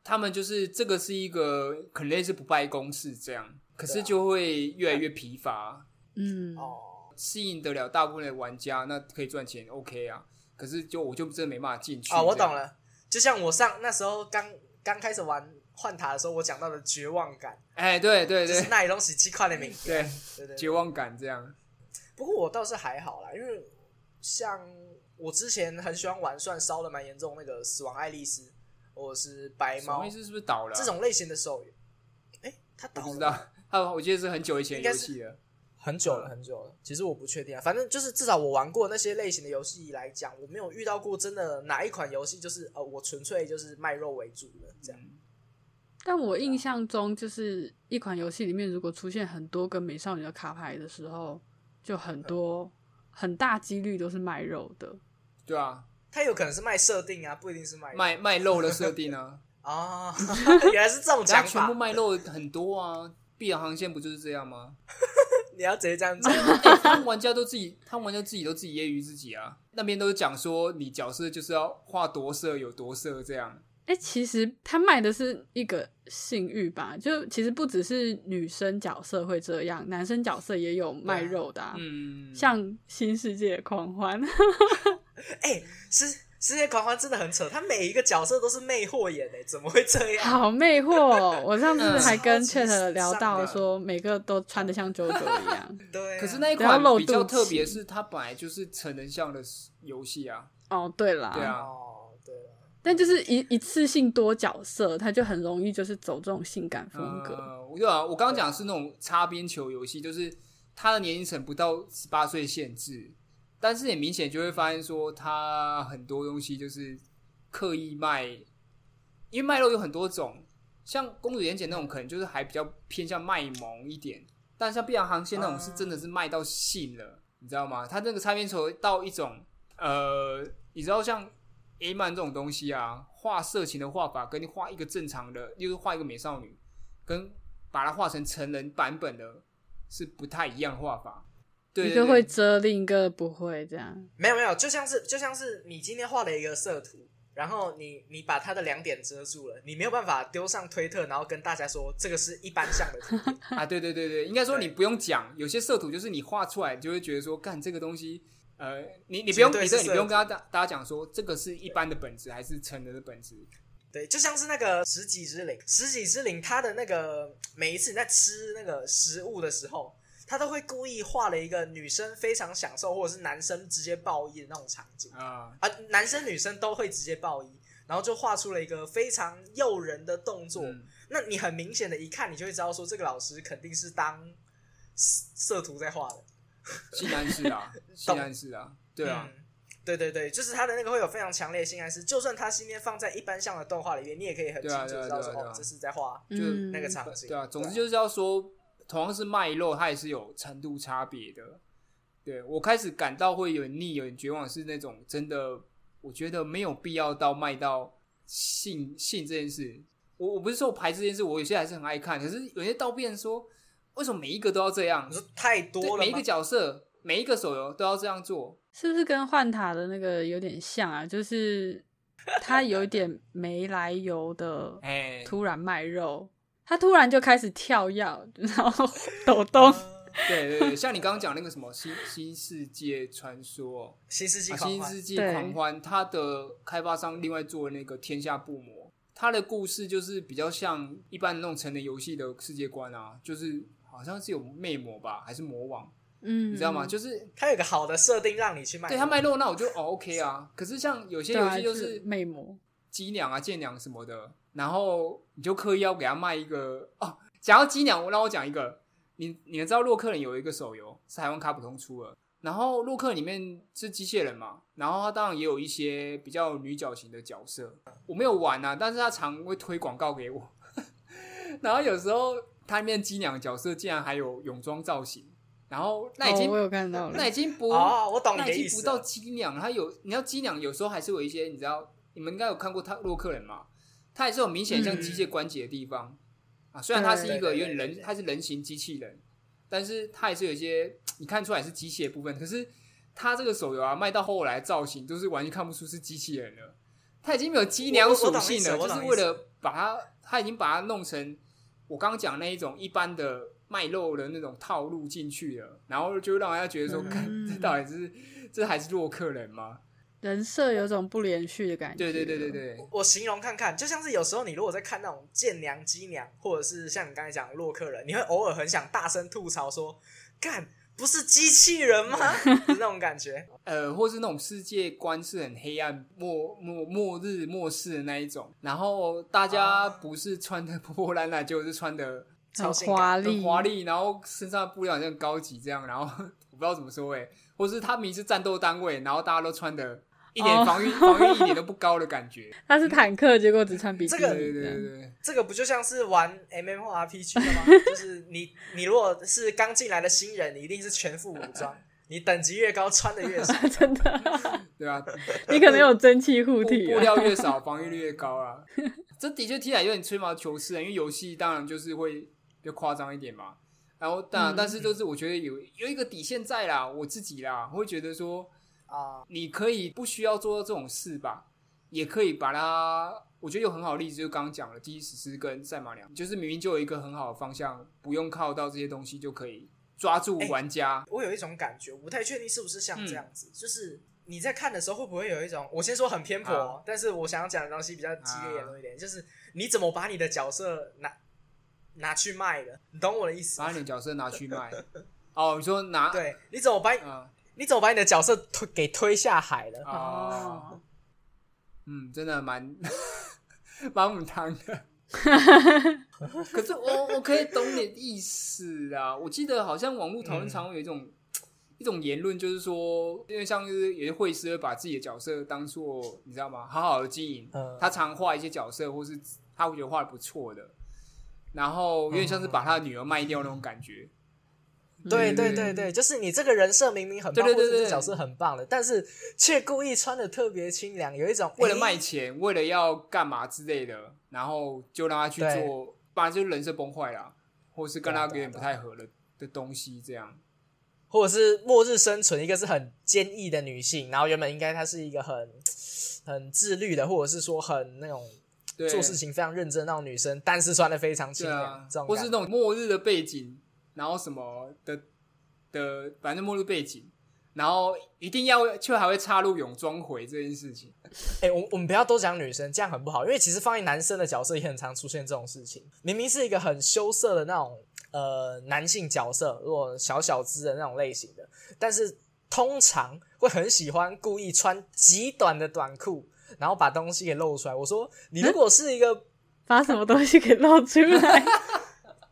[0.06, 6.78] 他们就是这个是一个可能类似不败公式这样，可是就会越来越疲乏，嗯，哦，
[7.18, 10.24] 适应得了大部分的玩家，那可以赚钱，OK 啊。
[10.56, 12.54] 可是就我就真的没办法进去啊，我懂。
[12.54, 12.79] 了，
[13.10, 20.56] 就像我上那时候刚刚开始玩换塔的时候，我讲到的绝望感，哎，对对就是对那东西七块的名，对，对对。
[20.56, 21.56] 绝望感这样。
[22.16, 23.66] 不过我倒是还好啦，因为
[24.22, 24.60] 像
[25.18, 28.42] 我之前很喜欢玩，算烧的蛮严重那个《死亡爱丽丝》
[28.94, 30.24] 或者是白猫什么意思？
[30.24, 30.78] 是不是倒了啊？
[30.78, 31.72] 这种类型的手游，
[32.42, 35.38] 哎，它倒了他我记得是很久以前游戏了。
[35.82, 36.76] 很久了，很久了。
[36.84, 45.02] 其实我不确定啊，反正就是至少我玩过那些类型的游戏来讲，我没有遇到过真的哪一款游戏就是呃，我纯粹就是卖肉为主的这样。
[46.04, 51.42] 但我印象中，就是一款游戏里面，如果出现很多个美少女的卡牌的时候，
[51.82, 52.70] 就很多
[53.10, 54.94] 很大几率都是卖肉的。
[55.46, 60.16] 对啊，它有可能是卖设定啊，不一定是卖卖卖肉的设定啊，啊
[60.74, 61.74] 原来是这种讲法全部。
[61.74, 63.14] 卖肉很多啊。
[63.38, 64.76] 碧阳航线不就是这样吗？
[65.60, 69.58] 你要直接这样子，欸 他们玩家都自己， 他们玩家自己都自己揶揄自己啊。
[69.74, 73.62] 那边都是讲说，你角色就是要画多色有多色这样。
[73.86, 84.22] 哎、其实他卖的是一个性欲吧，就其实不只是女生角色会这样，男生角色也有卖肉的、啊，嗯，像《新世界狂欢》
[85.42, 86.06] 哎、世
[86.40, 90.26] 世界狂欢真的很扯，他每一个角色都是魅惑眼诶，怎么会这样？
[90.26, 91.44] 好魅惑哦！
[91.46, 95.78] 我上次嗯还跟 Chat 聊到说，每个都穿的像 JoJo 一样。
[95.92, 99.42] 对啊、可是那一款比较特别，是它本来就是成人向的
[99.82, 100.46] 游戏啊。
[100.70, 102.42] 哦，对啦，对啊哦，对了，
[102.82, 107.36] 但就是一一次性多角色，他就很容易就是走这种性感风格。
[107.36, 110.34] 呃，我对啊，我刚刚讲的是那种擦边球游戏，就是
[110.74, 113.12] 它的年龄层不到十八岁限制，
[113.60, 116.98] 但是也明显就会发现说，它很多东西就是
[117.50, 118.26] 刻意卖，
[119.30, 120.46] 因为卖肉有很多种，
[120.86, 124.26] 像公主连结那种可能就是还比较偏向卖萌一点，
[124.58, 127.86] 但像碧阳航线那种是真的是卖到性了，你知道吗？
[127.86, 129.44] 它那个擦边球到一种
[129.78, 130.44] 呃，
[130.74, 131.30] 你知道像
[131.80, 136.58] A 漫这种东西啊，画色情的画法跟你画一个正常的，就是画一个美少女，
[137.06, 137.32] 跟
[137.72, 139.44] 把它画成成人版本的
[139.90, 141.26] 是不太一样画法。
[141.74, 143.96] 对对对一个会遮，另一个不会，这样。
[144.18, 153.16] 没有没有，就像是就像是你今天画了一个色图，然后你你把它的两点遮住了，你没有办法丢上推特，然后跟大家说这个是一般像的图。
[153.56, 158.24] 啊，对对对对，应该说你不用讲，有些色图就是你画出来你就会觉得说，干这个东西，
[158.58, 163.36] 呃，你你不用你这你不用色跟大大家讲说这个是一般的本质还是成人的本质，
[163.92, 169.96] 对，就像是那个十级之灵，十级之灵，它的那个每一次你在吃那个食物的时候，
[170.30, 180.64] 它都会故意画了一个女生非常享受，或者是男生直接爆衣的那种场景啊，啊，男生女生都会直接爆衣，然后就画出了一个非常诱人的动作。
[180.64, 184.24] 嗯那你很明显的一看，你就会知道说这个老师肯定是当
[184.96, 186.24] 色色图在画的。
[186.94, 189.44] 性暗示啊， 性暗示啊，对啊，嗯，
[189.84, 197.28] 对对对，就是他的那个会有非常强烈的性暗示，就算他今天放在一般像的动画里面，你也可以很清楚知道说，对啊啊啊哦，这是在画就嗯那个场景。
[197.28, 198.40] 对啊，总之就是要说，
[198.90, 201.62] 同样是卖肉，它也是有程度差别的。
[202.26, 205.62] 对我开始感到会有点腻、有点绝望，是那种真的，
[206.02, 209.82] 我觉得没有必要到卖到性性这件事。
[210.18, 213.48] 我我不是说我排斥这件事，我有些还是很爱看，可是有些到变成说，
[213.94, 215.14] 为什么每一个都要这样你？
[215.16, 216.22] 说太多，了每一个？
[216.22, 218.60] 角色、每一个手游都要这样做。
[218.74, 221.06] 是不是跟幻塔的那个有点像啊？
[221.06, 221.84] 就是
[222.42, 226.30] 他有一点没来由的 哎，突然卖肉，
[226.70, 228.06] 他突然就开始跳跃，
[228.36, 228.88] 然后
[229.26, 229.74] 抖动。
[230.28, 246.86] 对对对，像你刚刚讲那个什么新新世界传说，新世纪啊，狂欢新世纪狂欢，它的开发商另外做那个天下不魔，它的故事就是比较像一般的那种成人游戏的世界观啊，就是好像是有魅魔吧，还是魔王，嗯，你知道吗？
[246.86, 248.90] 就是它有个好的设定让你去卖。
[248.90, 250.52] 对他卖肉，那我就哦 OK 啊。
[250.56, 252.56] 可是像有些游戏就是魅魔。
[252.92, 257.18] 鸡娘啊、剑娘什么的，然后你就刻意要给他卖一个哦。
[257.42, 258.82] 讲到机娘，我让我讲一个，
[259.16, 270.50] 你你们知道洛克人有一个手游是台湾卡普通出的，然后洛克里面是机械人嘛，然后他当然也有一些比较女角型的角色，我没有玩啊，但是他常会推广告给我，
[271.62, 272.36] 然后有时候
[272.68, 275.26] 他里面机娘角色竟然还有泳装造型，
[275.70, 277.28] 然后那已经、哦、我有看到了那。
[277.28, 278.66] 已经不哦，我懂你那的意思了。
[278.66, 283.68] 已经不到机娘，它有你知道鸡娘有时候还是有一些你知道，你们应该有看过他洛克人嘛？
[284.20, 286.18] 它也是有明显像机械关节的地方、
[286.74, 289.18] 啊，虽然它是一个有点人，它是人形机器人，
[289.70, 292.68] 但是它也是有一些你看出来是机械部分，可是
[293.16, 296.76] 它这个手游啊卖到后来造型都是完全看不出是机器人了，
[297.24, 301.38] 它已经没有机娘属性了，就是为了把它，它已经把它弄成
[301.88, 307.10] 我刚刚讲那一种一般的卖肉的那种套路进去了，然后就让人家觉得说，嗯。
[307.10, 308.12] 看、这到底是
[308.52, 309.80] 这还是洛克人吗？
[310.22, 312.12] 人设有种不连续的感觉。
[312.12, 320.00] 对对对对对，我形容看看，就像是有时候你如果在看那种贱娘、鸡娘，或者是像你刚才讲的洛克人，你会偶尔很想大声吐槽说
[320.42, 320.68] ：“干，
[320.98, 322.18] 不是机器人吗？”
[322.68, 323.48] 就那种感觉。
[323.64, 332.26] 呃，或是那种世界观是很黑暗、末末末日末世的那一种，然后大家啊不是穿的破破烂烂，就是穿的
[332.58, 336.04] 很超华丽，华丽，然后身上的布料好像很高级这样，然后
[336.52, 340.04] 我不知道怎么说哎、或是他明明是战斗单位，然后大家都穿的
[340.34, 342.52] 一点哦防御、防御一点都不高的感觉。
[342.68, 344.22] 他是坦克，结果只穿比基尼。
[344.22, 347.64] 这个对对对这个不就像是玩 MMORPG 的吗？
[347.88, 351.76] 就是你你如果是刚进来的新人，你一定是全副武装，
[352.08, 353.54] 你等级越高，穿的越少。
[353.68, 354.22] 真的，
[354.78, 355.04] 对啊，
[355.50, 356.94] 你可能有蒸汽护体啊。
[356.96, 358.58] 布料越少，防御力越高啊。
[359.20, 362.30] 这的确听起来有点吹毛求疵啊，因为游戏当然就是会比
[362.64, 363.56] 较夸张一点嘛。
[363.98, 368.50] 然后但、嗯但是就是我觉得有有一个底线在啦，我自己啦我会觉得说，
[368.90, 371.46] 啊，你可以不需要做到这种事吧，
[371.90, 373.24] 也可以把它。
[373.40, 381.06] 我觉得有很好的例子，就刚刚讲了《第一史诗》跟《赛马娘》，就是明明就有一个很好的方向，不用靠到这些东西就可以抓住哎玩家。
[381.08, 391.10] 我有一种感觉，我不太确定是不是像这样嗯子，就是你在看的时候会不会有一种，我先说很偏颇，啊但是我想要讲的东西比较激烈一点，就是你怎么把你的角色拿
[391.94, 393.60] 拿去卖的，你懂我的意思？
[393.60, 394.70] 把你的角色拿去卖。
[395.34, 399.84] 哦，你说拿对，你怎么把啊你怎么把你的角色推给推下海了？
[399.86, 399.92] 哦，
[400.72, 400.80] 哦，
[401.88, 402.74] 嗯，真的蛮
[403.94, 404.86] 蛮母汤的。
[406.54, 409.18] 可是我我可以懂你的意思啊。
[409.18, 411.06] 我记得好像网络讨论常会有一种、
[411.78, 416.66] 一种言论，就是说，因为像是有些会师会把自己的角色当做你知道吗？
[416.66, 419.20] 好好的经营，嗯他常画一些角色，或是
[419.54, 420.62] 他会觉得画的不错的，
[421.52, 424.08] 然后有点像是把他的女儿卖掉那种感觉。
[425.08, 437.34] 对对对对，就是你这个人设明明很棒，对对对对或者这角色很棒的，但是却故意穿的特别清凉，有一种为了卖钱，为了要干嘛之类的，然后就让他去做，不然就是人设崩坏了，
[437.72, 440.38] 或是跟他有点不太合的的东西，这样。
[441.12, 445.50] 或者是末日生存，一个是很坚毅的女性，然后原本应该她是一个很
[446.24, 448.24] 很自律的，或者是说很那种
[448.78, 453.60] 对，做事情非常认真的那种女生，但是穿的非常清凉，这，种或是那种末日的背景，
[454.00, 454.98] 然后什么的
[455.74, 457.04] 的，反正末日背景，
[457.54, 460.94] 然后一定要却还会插入泳装回这件事情。
[461.44, 465.84] 哎、我我们不要多讲女生，这样很不好，因为其实放在男生的角色也很常出现这种事情。
[466.02, 467.78] 明明是一个很羞涩的那种
[468.12, 472.18] 呃男性角色，如果小小只的那种类型的，但是
[472.50, 476.26] 通常会很喜欢故意穿极短的短裤，
[476.58, 477.76] 然后把东西给露出来。
[477.76, 479.26] 我说，你如果是一个
[479.68, 481.44] 把什么东西给露出来？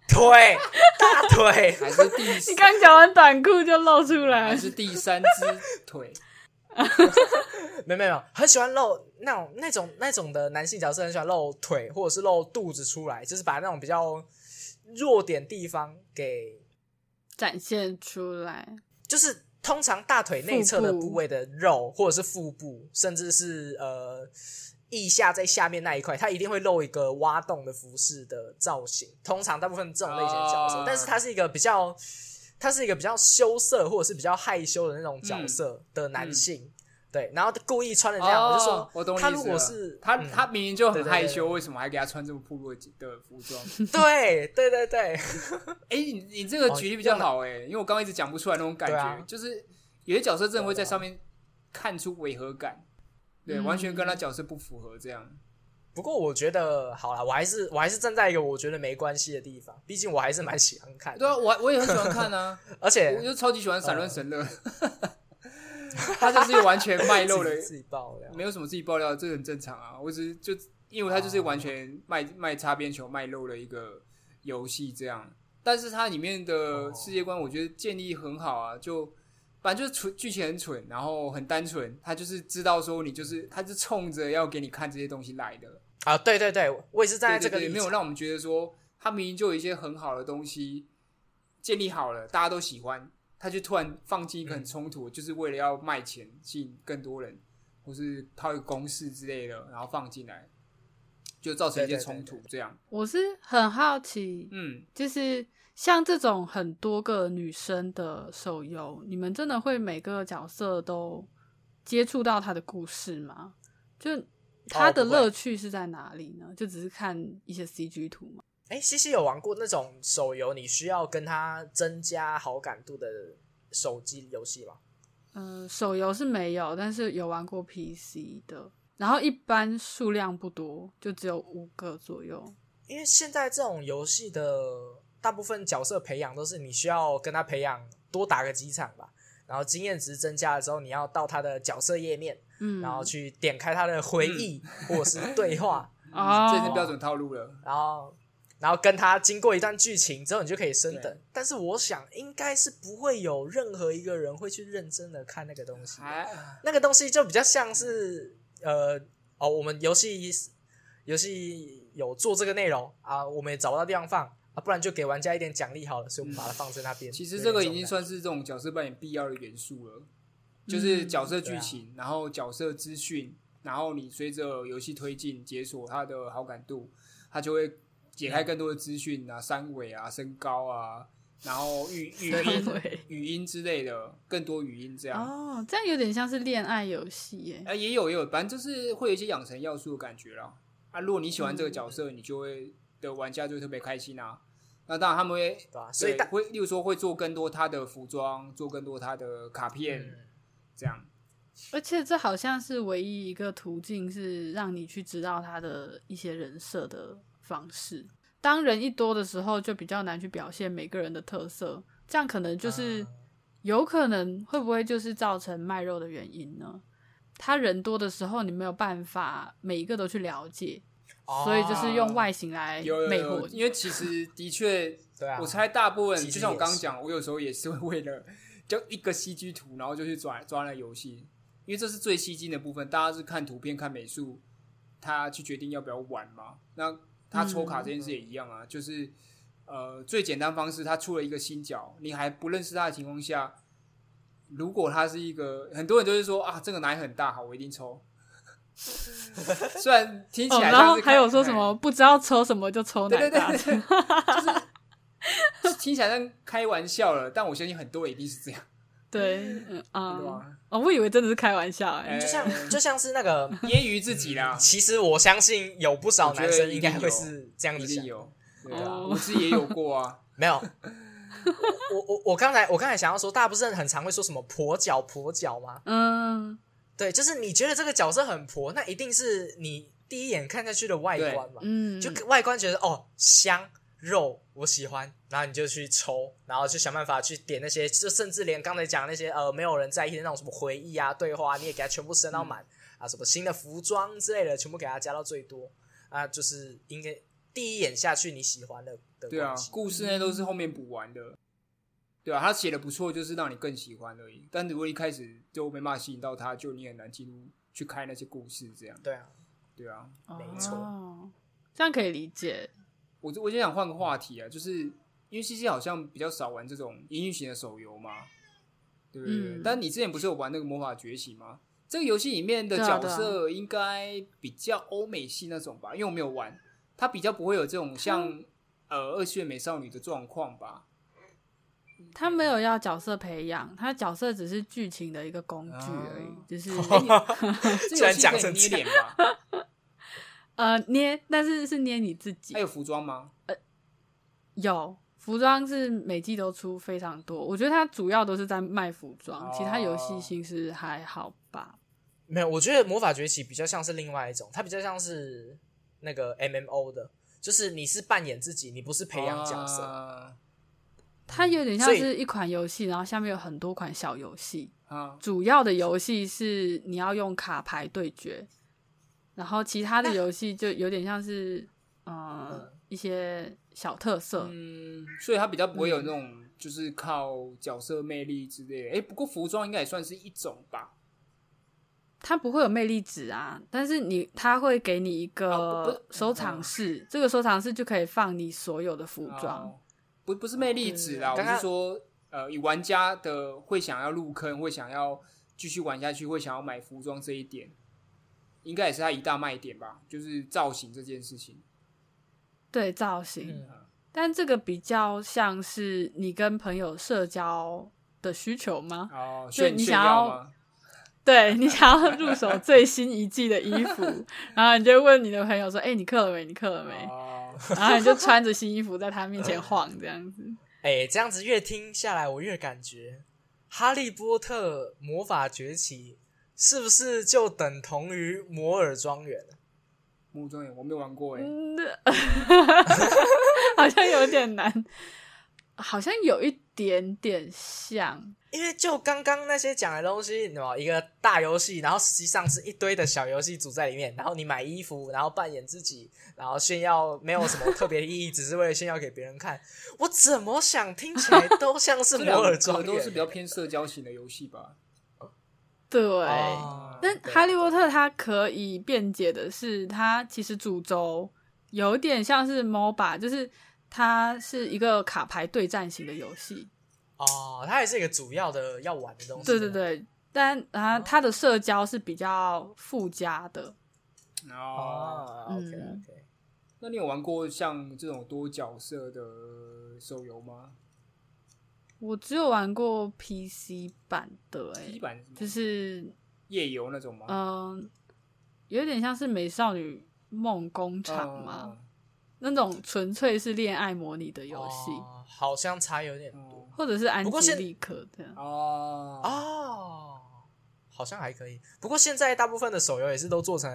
[0.07, 0.57] 腿
[0.97, 4.49] 大腿，还是第你刚讲完短裤就露出来。
[4.49, 6.11] 还，是第三只腿，
[7.85, 14.23] 没有没有，很喜欢露那种那种那种的男性角色，很喜欢露腿或者是露肚子出来，就是把那种比较
[14.95, 16.61] 弱点地方给，
[17.35, 18.67] 展现出来。
[19.07, 24.27] 就是通常大腿内侧的部部位的肉，或者是腹部，甚至是呃
[24.89, 29.09] 腋下在下面那一块，它一定会露一个挖洞的服饰的造型。
[29.23, 31.95] 通常大部分这种类型的角色，哦但是它是一个比较，
[32.59, 36.71] 它是一个比较羞涩或者是比较害羞的那种角色的男性。
[37.09, 39.97] 对，然后故意穿的这样，我就说哦，我懂他如果是。
[40.01, 43.59] 他嗯他明明就很害羞，为什么还给他穿这么暴露的的服装？
[43.91, 45.15] 对对对对，
[45.89, 49.65] 哎、 你你这个举例比较好哎、因为我刚刚一直讲不出来那种感觉，啊就是
[50.03, 51.17] 有些角色真的会在上面
[51.71, 52.83] 看出违和感，
[53.47, 55.27] 对，嗯完全跟他角色不符合这样。
[55.93, 64.45] 不过我觉得好了，我还是我还是站在一个我觉得没关系的地方，毕竟我还是蛮喜欢看的，对啊，我我也很喜欢看啊， 而且我就超级喜欢闪乱神乐，
[66.19, 69.99] 他就是完全卖肉的 自，己自己爆料，没有什么自己爆料，这很正常啊。
[69.99, 70.53] 我只是就
[70.89, 74.01] 因为他就是完全卖卖擦边球、卖肉的一个
[74.43, 75.33] 游戏这样，
[75.63, 79.11] 但是它里面的世界观我觉得建立很好啊，就
[79.67, 90.87] 反正就是蠢剧情很蠢，然后很单纯，他就是知道说你就是他是冲着要给你看这些东西来的，啊，对对对，我也是站在对对对，这个立场没有让我们觉得说他明明就有一些很好的东西
[91.61, 97.37] 建立好了，大家都喜欢，他就突然放进一个很冲突，就是为了要卖钱，吸引更多人，
[97.83, 100.47] 或是套一个公式之类的，然后放进来，
[101.41, 102.77] 就造成一些冲突，这样。
[102.87, 105.45] 我是很好奇，嗯，就是
[105.77, 111.23] 像这种很多个女生的手游，你们真的会每个角色都
[111.85, 113.53] 接触到她的故事吗？
[113.99, 114.09] 就
[114.69, 116.51] 它的乐趣是在哪里呢？
[116.57, 117.15] 就只是看
[117.45, 118.43] 一些 CG 图吗？
[118.69, 123.07] 哎，西西有玩过那种手游，你需要跟他增加好感度的
[123.71, 124.73] 手机游戏吗？
[125.33, 132.43] 嗯、手游是没有，但是有玩过 PC 的，然后一般数量不多，就只有五个左右。
[132.87, 134.41] 因为现在这种游戏的
[135.21, 139.11] 大部分角色培养都是你需要跟他培养多打个几场吧，
[139.45, 147.51] 然后经验值增加了之后，你要到他的角色页面，嗯，然后去点开他的回忆、或者是对话，啊， 这已经标准套路了。
[147.63, 148.15] 然后
[148.59, 151.17] 然后跟他经过一段剧情之后，你就可以升等。
[151.31, 156.27] 但是我想应该是不会有任何一个人会去认真的看那个东西，还
[156.63, 158.99] 那个东西就比较像是呃
[159.37, 160.31] 哦，我们游戏
[161.05, 164.27] 游戏有做这个内容啊，我们也找不到地方放
[164.57, 167.11] 啊，不然就给玩家一点奖励好了，所以我们把它放在那边。
[167.11, 170.01] 其实这个已经算是这种角色扮演必要的元素了，
[170.67, 176.89] 就是角色剧情，然后角色资讯，然后你随着游戏推进解锁他的好感度，
[177.29, 177.77] 他就会
[178.15, 181.07] 解开更多的资讯啊，三围啊，身高啊，
[181.43, 185.23] 然后语 语音语音之类的，更多语音这样。
[185.23, 187.61] 哦，这样有点像是恋爱游戏耶。
[187.63, 190.55] 啊，也有也有，反正就是会有一些养成要素的感觉啦。
[190.89, 194.41] 啊，如果你喜欢这个角色，你就会的玩家就会特别开心啊。
[194.87, 195.91] 那当然他们会对吧？
[195.91, 200.15] 所以大会，例如说会做更多他的服装，做更多他的卡片，嗯
[200.75, 201.05] 这样。
[201.71, 208.05] 而且这好像是唯一一个途径，是让你去知道他的一些人设的方式。
[208.39, 213.07] 当人一多的时候，就比较难去表现每个人的特色，这样可能就是啊
[213.63, 216.79] 有可能会不会就是造成卖肉的原因呢？
[217.39, 220.81] 他人多的时候，你没有办法每一个都去了解，
[221.43, 223.47] 所以就是用外形来有有有，魅惑。
[223.47, 228.25] 因为其实的确，对啊，我猜大部分就像我刚刚讲，我有时候也是会为了
[228.65, 231.27] 就一个 CG 图，然后就去抓抓那游戏，
[231.65, 234.39] 因为这是最吸睛的部分，大家是看图片看美术，
[235.01, 236.59] 他去决定要不要玩嘛。
[236.75, 236.97] 那
[237.29, 239.11] 他抽卡这件事也一样啊，就是
[239.65, 243.53] 呃最简单方式，他出了一个新角，你还不认识他的情况下，
[244.47, 248.01] 如果他是一个很多人都是说啊这个奶很大，好我一定抽。
[249.81, 253.81] 虽然听起哦，来然后还有说什么不知道抽什么就抽奶对对大对对，
[255.63, 258.61] 就是听起来像开玩笑了，但我相信很多人一定是这样，
[259.09, 259.37] 对，
[259.69, 260.19] 嗯啊？
[260.69, 268.03] 哦，我以为真的是开玩笑就像就像是那个， 揶揄自己啦，其实我相信有不少男生应该会是这样子想。
[268.05, 268.31] 有，
[268.63, 269.07] 对啊，哦。
[269.11, 270.61] 我自己也有过啊，没有，
[271.93, 275.81] 我我我刚才我刚才想要说，大家不是很常会说什么婆脚婆脚吗？
[275.85, 276.59] 嗯，
[276.97, 283.69] 对，就是你觉得这个角色很婆，那一定是你第一眼看下去的外观嘛，嗯，就外观觉得哦香
[283.99, 292.65] 肉我喜欢，然后你就去抽，然后就想办法去点那些，就甚至连刚才讲那些呃没有人在意的那种什么回忆啊对话，你也给它全部升到满、
[292.97, 295.71] 啊，什么新的服装之类的，全部给它加到最多
[296.09, 297.15] 啊，就是应该
[297.53, 301.21] 第一眼下去你喜欢的的对啊，故事那都是后面补完的，
[302.27, 304.49] 对啊，他写的不错，就是让你更喜欢而已。
[304.51, 309.29] 但如果一开始就没办法吸引到他，就你很难进入去开那些故事，这样，对啊，
[309.73, 310.09] 对啊。
[310.37, 311.31] 没错哦，
[311.73, 312.69] 这样可以理解。
[313.21, 314.79] 我我就想换个话题啊，就是
[315.29, 318.25] 因为 C C 好像比较少玩这种音乐型的手游嘛，
[319.09, 319.37] 对不对？
[319.37, 321.61] 嗯但你之前不是有玩那个魔法崛起吗？
[321.87, 326.59] 这个游戏里面的角色应该比较欧美系那种吧，因为我没有玩，
[326.97, 328.43] 它比较不会有这种像
[328.89, 330.83] 呃二次元美少女的状况吧。
[332.13, 336.69] 他没有要角色培养，他角色只是剧情的一个工具而已，哦就是
[337.89, 339.65] 这居然讲成这捏脸吧？
[340.55, 342.59] 呃捏，但是是捏你自己还。
[342.59, 343.31] 有服装吗？
[344.55, 351.77] 有服装是每季都出非常多，我觉得它主要都是在卖服装，哦其他游戏性是还好吧。
[352.25, 355.55] 没有，我觉得魔法崛起比较像是另外一种，它比较像是
[355.99, 359.83] 那个 MMO 的，就是你是扮演自己，你不是培养角色。
[359.83, 360.33] 啊
[361.27, 364.71] 它有点像是一款游戏，然后下面有很多款小游戏。
[364.87, 368.47] 啊，主要的游戏是你要用卡牌对决，
[369.35, 371.67] 然后其他的游戏就有点像是
[372.05, 374.47] 呃一些小特色。
[374.49, 378.97] 嗯，所以它比较不会有那种就是靠角色魅力之类的。
[378.97, 380.93] 哎、不过服装应该也算是一种吧。
[382.21, 389.65] 它不会有魅力值啊，但是你它会给你一个收藏室，这个收藏室就可以放你所有的服装。
[389.65, 389.79] 哦
[390.27, 391.97] 不不是魅力值啦，我是说，
[392.31, 395.21] 呃，以玩家的会想要入坑，会想要
[395.55, 397.71] 继续玩下去，会想要买服装这一点，
[398.63, 401.61] 应该也是它一大卖点吧，就是造型这件事情。
[402.69, 403.69] 对造型，嗯
[404.11, 407.89] 但这个比较像是你跟朋友社交
[408.21, 409.09] 的需求吗？
[409.13, 410.51] 哦，对炫炫你想要？
[411.23, 414.03] 对你想要入手最新一季的衣服，
[414.55, 416.45] 然后你就问你的朋友说：“哎、你刻了没？
[416.45, 420.43] 你刻了没？” 哦， 然后你就穿着新衣服在他面前晃，这样子。
[420.83, 423.11] 哎、这样子越听下来，我越感觉
[423.67, 426.17] 《哈利波特魔法崛起》
[426.61, 429.39] 是不是就等同于摩尔庄园？
[430.31, 431.77] 摩尔庄园我没有玩过哎、嗯，
[433.75, 434.85] 好像有点难，
[435.75, 438.35] 好像有一点点像。
[438.51, 449.59] 因为就刚刚那些讲的东西，你知道吗一个大游戏，然后实际上是一堆的小游戏组在里面，然后你买衣服，然后扮演自己，然后炫耀，没有什么特别的意义，只是为了炫耀给别人看。
[449.99, 454.75] 我怎么想听起来都像是摩尔两庄园，都是比较偏社交型的游戏吧。
[455.89, 461.31] 对，哦但哈利波特它可以辩解的是，它其实主轴
[461.71, 463.49] 有点像是 MOBA，就是
[463.89, 466.67] 它是一个卡牌对战型的游戏。
[467.17, 469.45] 哦，它也是一个主要的要玩的东西。
[469.45, 473.75] 对对，对，但啊，它的社交是比较附加的。
[474.51, 476.03] 哦，哦，OK 嗯。
[476.05, 476.23] OK，
[476.79, 479.21] 那你有玩过像这种多角色的
[479.99, 480.71] 手游吗？
[481.99, 486.13] 我只有玩过 PC 版的、？P 欸，版就是
[486.49, 487.25] 夜游那种吗？
[487.27, 487.89] 嗯、
[488.67, 491.77] 有点像是美少女梦工厂嘛，哦
[492.39, 496.39] 那种纯粹是恋爱模拟的游戏，哦好像差有点多。
[496.39, 498.31] 哦或者是安吉丽可这样。
[498.35, 500.19] 哦哦，
[500.95, 501.59] 好像还可以。
[501.81, 503.69] 不过现在大部分的手游也是都做成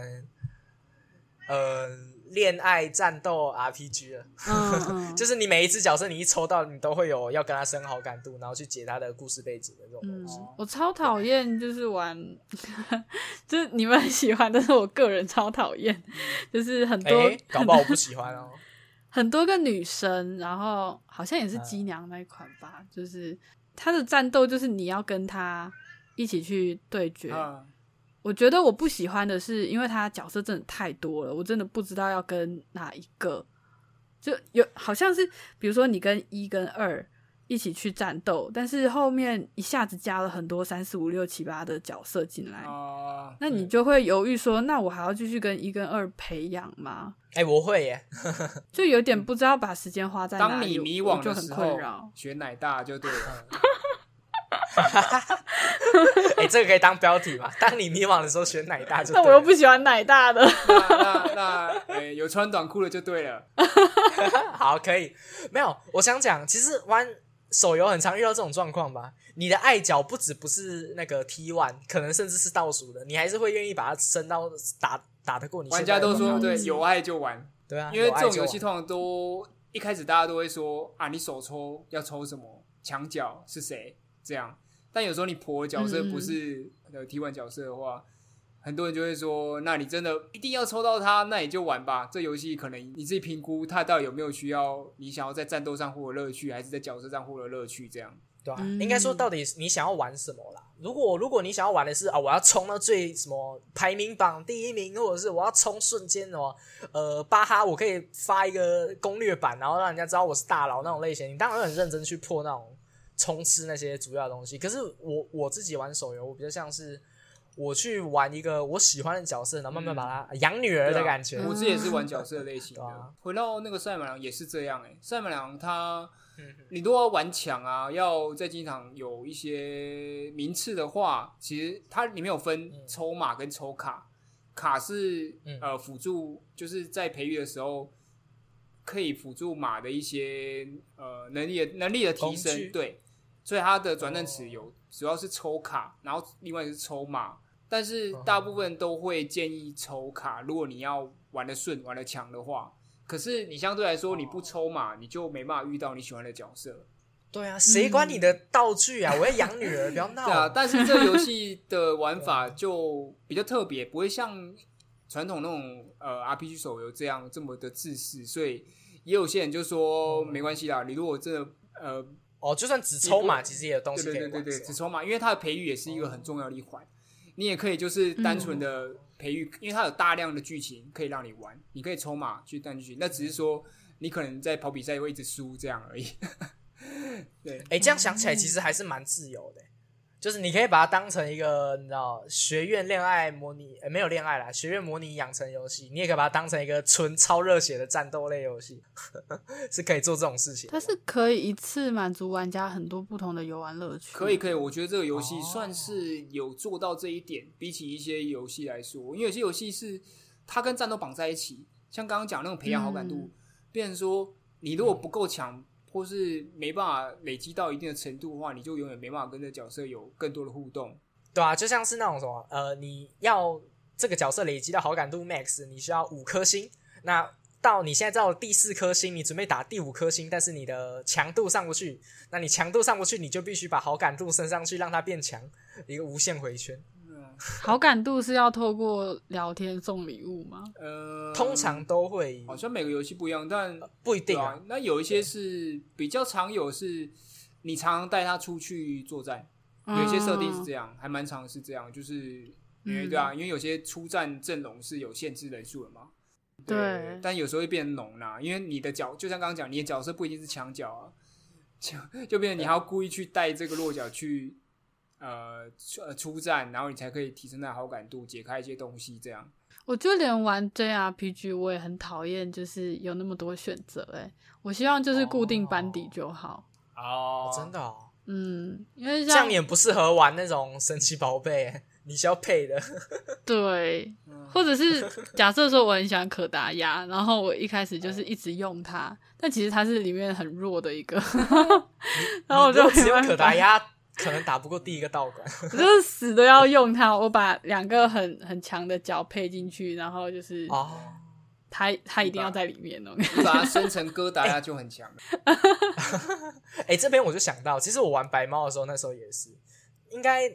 [1.48, 1.88] 呃
[2.30, 12.16] 恋爱战斗 RPG 了，嗯嗯， 就是你每一只角色你一抽到，你都会有要跟他升好感度，然后去解他的故事背景的这种嗯东西。，我超讨厌就是玩，
[13.46, 16.02] 就是你们很喜欢，但是我个人超讨厌，
[16.52, 18.48] 就是很多、哎、搞不好我不喜欢哦。
[19.14, 23.38] 很多个女生，然后好像也嗯是机娘那一款吧，就是
[23.76, 25.70] 她的战斗就是你要跟她
[26.16, 27.30] 一起去对决。
[27.30, 27.62] 啊，
[28.22, 33.44] 我觉得我不喜欢的是，因为她角色真的太多了，我真的不知道要跟哪一个。
[34.18, 37.04] 就有好像是，比如说你跟一跟二
[37.52, 47.12] 一起去战斗，但是后面一下子加了很多三四五六七八的角色进来，哦，那你就会犹豫说，那我还要继续跟一跟二培养吗？
[47.34, 48.06] 哎、我会耶，
[48.72, 53.18] 就有点不知道把时间花在哪里，当你迷惘我就很的时候困扰。，选奶大就对了。
[56.36, 57.50] 哎、这个可以当标题嘛？
[57.58, 59.22] 当你迷惘的时候选奶大就对了。
[59.22, 63.42] 那我又不喜欢奶大的，那那有穿短裤的就对了。
[64.52, 65.14] 好，可以。
[65.50, 67.06] 没有，我想讲，其实玩
[67.52, 69.12] 手游很常遇到这种状况吧。
[69.34, 74.50] 你的爱角不止不是那个 T one，可能甚至是倒数的，你还是会愿意把它升到
[74.80, 75.70] 打打得过你。
[75.70, 84.58] 玩家都说，对，嗯有爱就玩，对啊，因为这种游戏通常都一开始大家都会说啊，你手抽要抽什么，墙角是谁这样。
[84.92, 88.04] 但有时候你婆的角色不是呃 T one 角色的话，
[88.62, 92.08] 很多人就会说，那你真的一定要抽到它，那你就玩吧。
[92.12, 98.16] 这游戏可能你自己评估它到底有没有需要你想要在战斗上获得乐趣，还是在角色上获得乐趣这样。
[98.44, 100.62] 对啊，嗯应该说到底你想要玩什么啦？
[100.80, 106.54] 如果如果你想要玩的是啊，我要冲到最什么排名榜第一名，或者是我要冲瞬间哦，
[106.92, 112.76] 呃，巴哈我可以发一个攻略版，然后让人家知道我是大佬那种类型，你当然很认真去破那种
[113.16, 114.58] 冲刺那些主要的东西。
[114.58, 117.00] 可是我我自己玩手游，我比较像是
[117.56, 121.38] 我去玩一个我喜欢的角色，然后慢慢把它养女儿的感觉。
[121.38, 122.84] 嗯我自己也是玩角色类型的。
[122.84, 134.08] 啊回到那个赛马娘也是这样哎、赛马娘它嗯你如果要玩强啊，要在经常有一些名次的话，其实它里面有分抽马跟抽卡，
[134.54, 135.58] 卡是、嗯。
[135.60, 137.92] 呃辅助，就是在培育的时候
[138.84, 143.00] 可以辅助马的一些呃能力的能力的提升，对，
[143.44, 147.36] 所以它的转正池有、主要是抽卡，然后另外是抽码，
[147.72, 152.70] 但是大部分都会建议抽卡，如果你要玩的顺、玩的强的话。
[153.06, 156.86] 可是你相对来说，你不抽嘛，你就没办法遇到你喜欢的角色。
[157.30, 159.14] 对啊，谁管你的道具啊？
[159.18, 160.26] 我要养女儿，不要闹。
[160.26, 164.54] 对啊，但是这游戏 的玩法就比较特别，不会像
[165.08, 168.66] 传统那种呃 RPG 手游这样这么的自私，所以
[169.04, 171.48] 也有些人就说没关系啦，你如果真的
[171.80, 172.06] 呃，
[172.38, 174.30] 哦，就算只抽嘛，其实也有东西可以玩。
[174.30, 176.86] 对对对对，只抽嘛，因为它的培育也是一个很重要的一环。
[177.34, 183.64] 你也可以就是单纯的培育，因为它有大量的剧情可以让你玩，你可以抽码去单剧情，那只是说
[183.98, 186.06] 你可能在跑比赛会一直输这样而已。
[187.42, 189.62] 对，哎、这样想起来，其实还是蛮自由的。
[190.22, 198.80] 就是你可以把它当成一个你知道学院恋爱模拟，呃，没有恋爱啦，学院模拟养成游戏，你也可以把它当成一个纯超热血的战斗类游戏，
[199.68, 200.70] 是可以做这种事情。
[200.70, 204.12] 它是可以一次满足玩家很多不同的游玩乐趣。
[204.12, 210.00] 可以可以，我觉得这个游戏哦算是有做到这一点，比起一些游戏来说，因为有些游戏是
[210.46, 213.30] 它跟战斗绑在一起，像刚刚讲那种培养好感度，嗯
[213.72, 220.98] 变成说你如果不够强，或是没办法累积到一定的程度的话，你就永远没办法跟这角色有更多的互动。
[221.34, 223.60] 对啊，就像是那种什么，呃，你要
[223.96, 226.70] 这个角色累积到好感度 max，你需要五颗星。
[227.02, 227.30] 那
[227.60, 235.40] 到你现在到了第四颗星，你准备打第五颗星，但是你的强度上不去，那你强度上不去，你就必须把好感度升上去，让它变强，
[235.86, 236.82] 一个无限回圈。
[237.42, 240.64] 嗯， 好感度是要透过聊天送礼物吗？
[240.80, 242.44] 呃，通常都会。
[242.46, 244.52] 好像每个游戏不一样，但不一定啊。
[244.52, 247.10] 啊，，那有一些是比较常有是，
[247.62, 249.48] 你常常带他出去作战，
[249.86, 252.14] 有些设定是这样，还蛮常是这样，就是
[252.84, 256.08] 因为嗯对啊，因为有些出战阵容是有限制人数的嘛。
[256.66, 257.18] 对。
[257.20, 261.10] 但有时候会变浓啦，因为你的角就像刚刚讲，你的角色不一定是墙角啊，
[261.80, 264.56] 就就变成你还要故意去带这个落脚去
[265.22, 269.48] 呃出呃出战，然后你才可以提升它的好感度，解开一些东西，这样。
[269.84, 274.06] 我就连玩 JRPG 我也很讨厌，就是有那么多选择。
[274.12, 274.30] 哎，
[274.62, 276.68] 我希望就是固定班底就好。
[276.96, 277.96] 哦真的哦，
[278.26, 282.80] 嗯，因为这像样也不适合玩那种神奇宝贝， 你需要配的。
[283.44, 285.00] 对，嗯或者是
[285.34, 291.16] 假设说我很喜欢可达鸭，然后我一开始就是一直用它，但其实它是里面很弱的一个，
[292.46, 293.82] 然后我就只有没办法，可达鸭，
[294.16, 295.46] 可能打不过第一个道馆。
[295.62, 297.16] 我就是死都要用它。
[297.16, 300.90] 我把两个很很强的脚配进去，然后就是哦，
[301.70, 303.14] 它它一定要在里面哦。
[303.16, 305.16] 你把它生成哥达拉就很强了。
[306.86, 309.50] 哎、这边我就想到，其实我玩白猫的时候，那时候也是，
[310.10, 310.50] 应该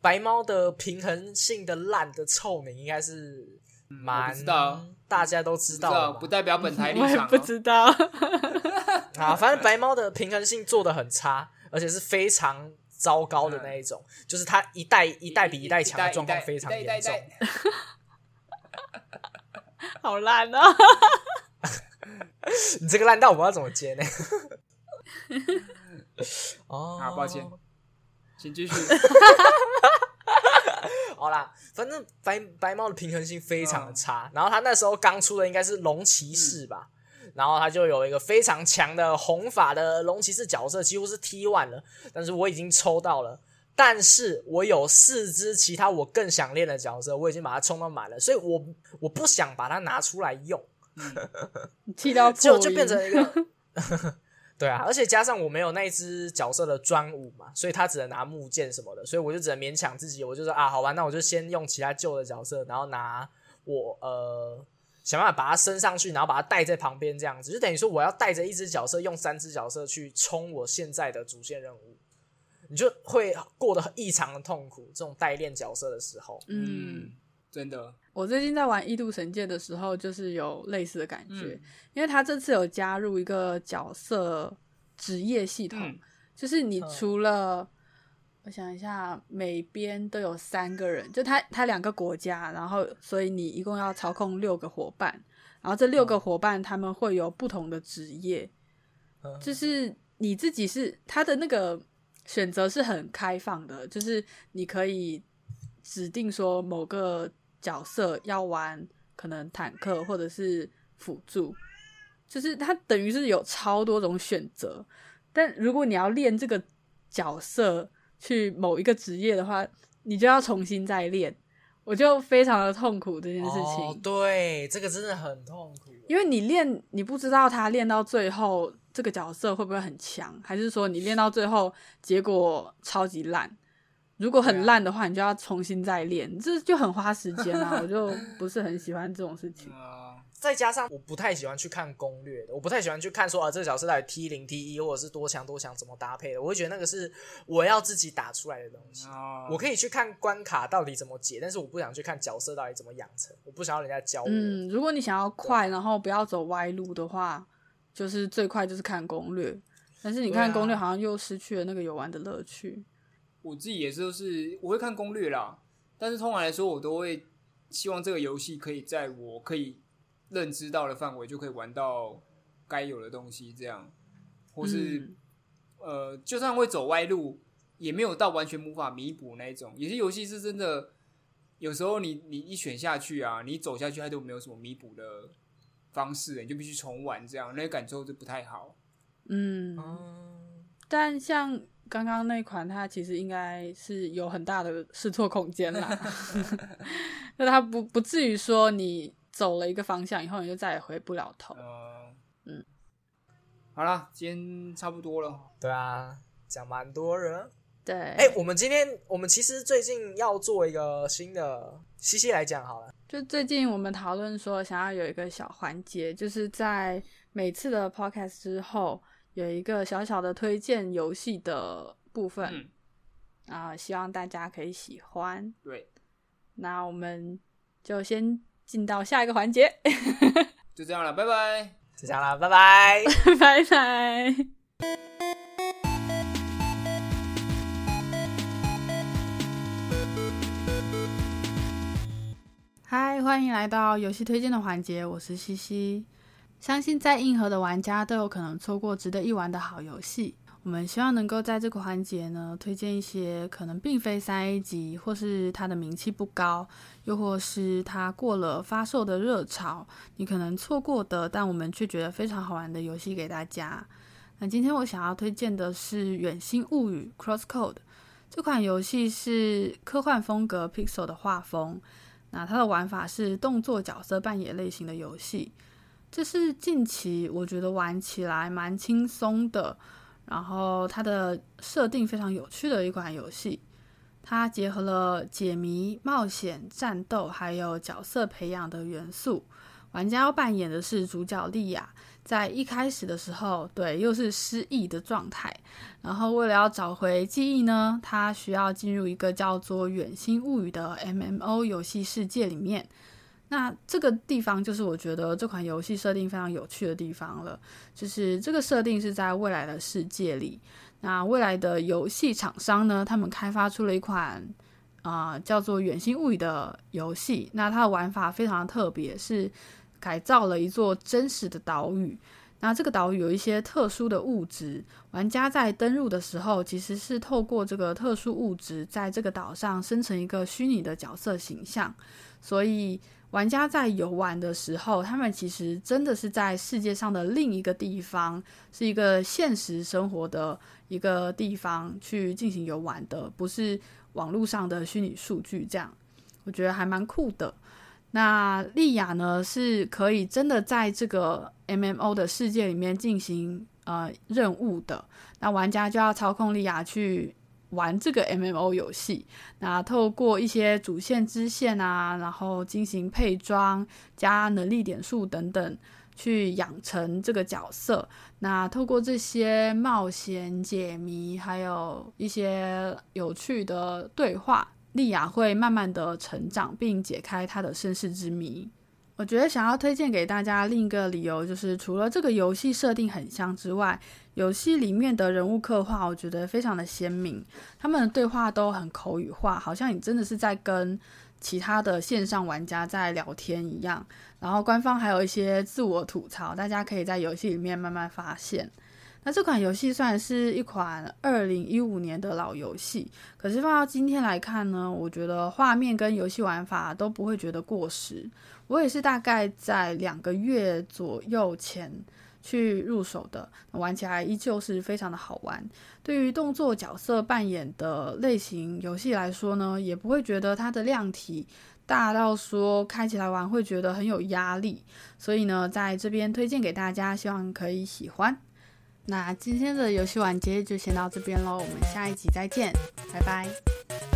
[0.00, 3.48] 白猫的平衡性的烂的臭名，应该是
[3.88, 7.28] 蛮、我不知道大家都知知道不代表本台立我也场、哦。
[7.30, 7.86] 不知道
[9.18, 9.34] 啊。
[9.34, 17.14] 反正白猫的平衡性做的很差，而且是非常糟糕的那一种，就是它一代一代比一代强的状况非常严重。
[20.02, 20.60] 好烂哦。
[22.80, 24.02] 你这个烂到我不知道怎么接呢？
[26.66, 27.48] 哦，啊，抱歉，
[28.38, 28.74] 请继续。
[31.16, 36.88] 好啦，反正白白猫的平衡性非嗯常的差，然后他那时候刚出的应该是龙骑士吧，
[37.38, 41.80] 然后他就有一个非常强的红法的龙骑士角色，几乎是 T one 了，
[42.12, 43.38] 但是我已经抽到了。
[43.76, 48.60] 但是我有四只其他我更想练的角色，我已经把它充到满了，所以我
[48.98, 50.60] 我不想把它拿出来用，
[51.96, 53.46] 踢到就就变成一个，
[54.58, 63.30] 对啊，而且加上我没有那一只角色的专武嘛，所以他只能拿木剑什么的，所以我就只能勉强自己，我就说啊，好吧，那我就先用其他旧的角色，然后拿
[63.62, 64.66] 我呃
[65.08, 71.96] 想办法把它升上去，然后把它带在旁边这样子，就等于说我要带着一只角色，用三只角色去冲我现在的主线任务。
[72.68, 74.92] 你就会过得异常的痛苦。
[74.94, 77.06] 这种代练角色的时候，嗯。
[77.06, 77.12] 嗯，
[77.50, 81.60] 真的，我最近在玩《异度神界》的时候，就是有类似的感觉，嗯。
[81.94, 84.54] 因为他这次有加入一个角色
[84.98, 85.98] 职业系统，嗯。
[86.36, 87.66] 就是你除了、
[88.48, 95.12] 我想一下，每边都有三个人，就他他两个国家，然后所以你一共要操控六个伙伴，
[95.60, 98.48] 然后这六个伙伴他们会有不同的职业，
[99.22, 101.78] 嗯就是你自己是他的那个
[102.24, 105.22] 选择是很开放的，就是你可以
[105.82, 107.30] 指定说某个
[107.60, 111.54] 角色要玩可能坦克或者是辅助，
[112.26, 114.82] 就是他等于是有超多种选择。
[115.34, 116.62] 但如果你要练这个
[117.10, 119.66] 角色去某一个职业的话，
[120.02, 121.34] 你就要重新再练，
[121.84, 123.86] 我就非常的痛苦这件事情。
[123.86, 125.92] 哦，对，这个真的很痛苦。
[126.08, 133.54] 因为你练，你不知道他练到最后这个角色会不会很强，还是说你练到最后结果超级烂？
[134.16, 137.78] 如果很烂的话，你就要重新再练，这就很花时间啊！
[137.80, 139.70] 我就不是很喜欢这种事情。
[140.38, 147.12] 啊，再加上我不太喜欢去看攻略的，我不太喜欢去看说啊这个角色到底 T 零 T 一或者是多强多强怎么搭配的，我会觉得那个是
[147.46, 149.06] 我要自己打出来的东西。
[149.08, 154.28] 啊我可以去看关卡到底怎么解，但是我不想去看角色到底怎么养成，我不想要人家教我。
[154.28, 157.46] 嗯，如果你想要快，然后不要走歪路的话，
[157.94, 159.58] 就是最快就是看攻略。
[160.00, 162.84] 但是你看攻略，好像又失去了那个游玩的乐趣。
[163.42, 165.58] 我自己也是，就是我会看攻略啦，
[165.98, 167.26] 但是通常来说，我都会
[167.70, 169.80] 希望这个游戏可以在我可以
[170.30, 172.22] 认知到的范围，就可以玩到
[172.66, 173.90] 该有的东西，这样，
[174.52, 175.16] 或是、嗯
[175.78, 177.40] 呃，就算会走歪路，
[177.78, 179.72] 也没有到完全无法弥补那一种。
[179.76, 180.90] 有些游戏是真的，
[181.58, 185.30] 有时候你你一选下去啊，你走下去，它都没有什么弥补的
[185.92, 188.76] 方式，你就必须重玩，这样那个感受就不太好。
[189.30, 195.98] 嗯，嗯，但像刚刚那款，它其实应该是有很大的试错空间啦。
[197.36, 201.54] 那它不不至于说你走了一个方向以后，你就再也回不了头。
[201.54, 202.12] 呃，
[202.46, 202.64] 嗯，
[203.72, 205.40] 好了，今天差不多了。
[205.60, 206.18] 对啊，
[206.48, 207.48] 讲蛮多人。
[207.84, 212.92] 对，哎、我们今天我们其实最近要做一个新的，西西来讲好了。
[213.06, 219.00] 就最近我们讨论说，想要有一个小环节，就是在每次的 podcast 之后，
[219.34, 222.52] 有一个小小的推荐游戏的部分
[223.46, 225.54] 嗯，啊、希望大家可以喜欢。
[225.62, 225.88] 对，
[226.56, 227.38] 那我们
[227.84, 229.72] 就先进到下一个环节，
[230.76, 231.70] 就这样了，拜拜。
[231.96, 233.02] 就这样了，拜拜。
[233.40, 234.36] 拜拜。
[242.84, 246.04] 嗨，欢迎来到游戏推荐的环节，我是西西。
[246.60, 250.36] 相信在硬核的玩家都有可能错过值得一玩的好游戏。
[250.68, 256.68] 我们希望能够在这个环节呢，推荐一些可能并非三 A 级，或是它的名气不高，
[257.04, 263.82] 又或是它过了发售的热潮，你可能错过的，但我们却觉得非常好玩的游戏给大家。
[264.40, 267.76] 那今天我想要推荐的是《远星物语》（Crosscode）
[268.28, 271.80] 这款游戏，是科幻风格 Pixel 的画风。
[272.32, 275.50] 那它的玩法是动作角色扮演类型的游戏，
[276.10, 279.78] 这是近期我觉得玩起来蛮轻松的，
[280.30, 283.60] 然后它的设定非常有趣的一款游戏。
[284.22, 289.44] 它结合了解谜、冒险、战斗，还有角色培养的元素。
[289.92, 291.88] 玩家要扮演的是主角莉亚。
[292.22, 295.50] 在一开始的时候，对，又是失忆的状态。
[296.02, 302.86] 然后为了要找回记忆呢，他需要进入一个叫做《远星物语》的 MMO 游戏世界里面。
[303.48, 307.58] 那这个地方就是我觉得这款游戏设定非常有趣的地方了。
[307.94, 310.60] 就是这个设定是在未来的世界里。
[311.00, 314.46] 那未来的游戏厂商呢，他们开发出了一款
[315.02, 317.50] 啊叫做《远星物语》的游戏。
[317.52, 319.50] 那它的玩法非常特别，是。
[320.00, 322.16] 改造了一座真实的岛屿，
[322.60, 331.92] 那这个岛屿有一些特殊的物质，玩家在登陆的时候，其实是透过这个特殊物质，在这个岛上生成一个虚拟的角色形象，
[332.40, 333.00] 所以
[333.30, 340.58] 玩家在游玩的时候，他们其实真的是在世界上的另一个地方，是一个现实生活的
[340.88, 343.78] 一个地方去进行游玩的，不是
[344.14, 345.66] 网络上的虚拟数据。
[345.66, 345.92] 这样，
[346.44, 347.52] 我觉得还蛮酷的。
[348.12, 355.04] 那莉亚呢是可以真的在这个 M M O 的世界里面进行呃任务的。
[355.40, 357.34] 那玩家就要操控莉亚去
[357.70, 359.26] 玩这个 M M O 游戏。
[359.58, 365.78] 那透过一些主线支线啊，然后进行配装、加能力点数等等，
[366.14, 368.08] 去养成这个角色。
[368.38, 374.72] 那透过这些冒险、解谜，还有一些有趣的对话。
[374.92, 378.68] 莉亚会慢慢的成长，并解开她的身世之谜。
[379.18, 383.98] 我觉得想要推荐给大家另一个理由，就是除了这个游戏设定很像之外，
[384.34, 387.44] 游戏里面的人物刻画，我觉得非常的鲜明。
[387.80, 390.96] 他们的对话都很口语化，好像你真的是在跟
[391.40, 394.06] 其他的线上玩家在聊天一样。
[394.38, 398.70] 然后官方还有一些自我吐槽，大家可以在游戏里面慢慢发现。
[399.24, 408.30] 那这款游戏算是一款二零一五年的老游戏，可是放到今天来看呢，我觉得画面跟游戏玩法都不会觉得过时。
[408.68, 411.92] 我也是大概在两个月左右前
[412.40, 415.68] 去入手的，玩起来依旧是非常的好玩。
[416.02, 421.46] 对于动作角色扮演的类型游戏来说呢，也不会觉得它的量体
[421.84, 424.82] 大到说开起来玩会觉得很有压力。
[425.18, 428.38] 所以呢，在这边推荐给大家，希望可以喜欢。
[429.06, 432.72] 那今天的游戏完结就先到这边喽，我们下一集再见，
[433.12, 434.07] 拜拜。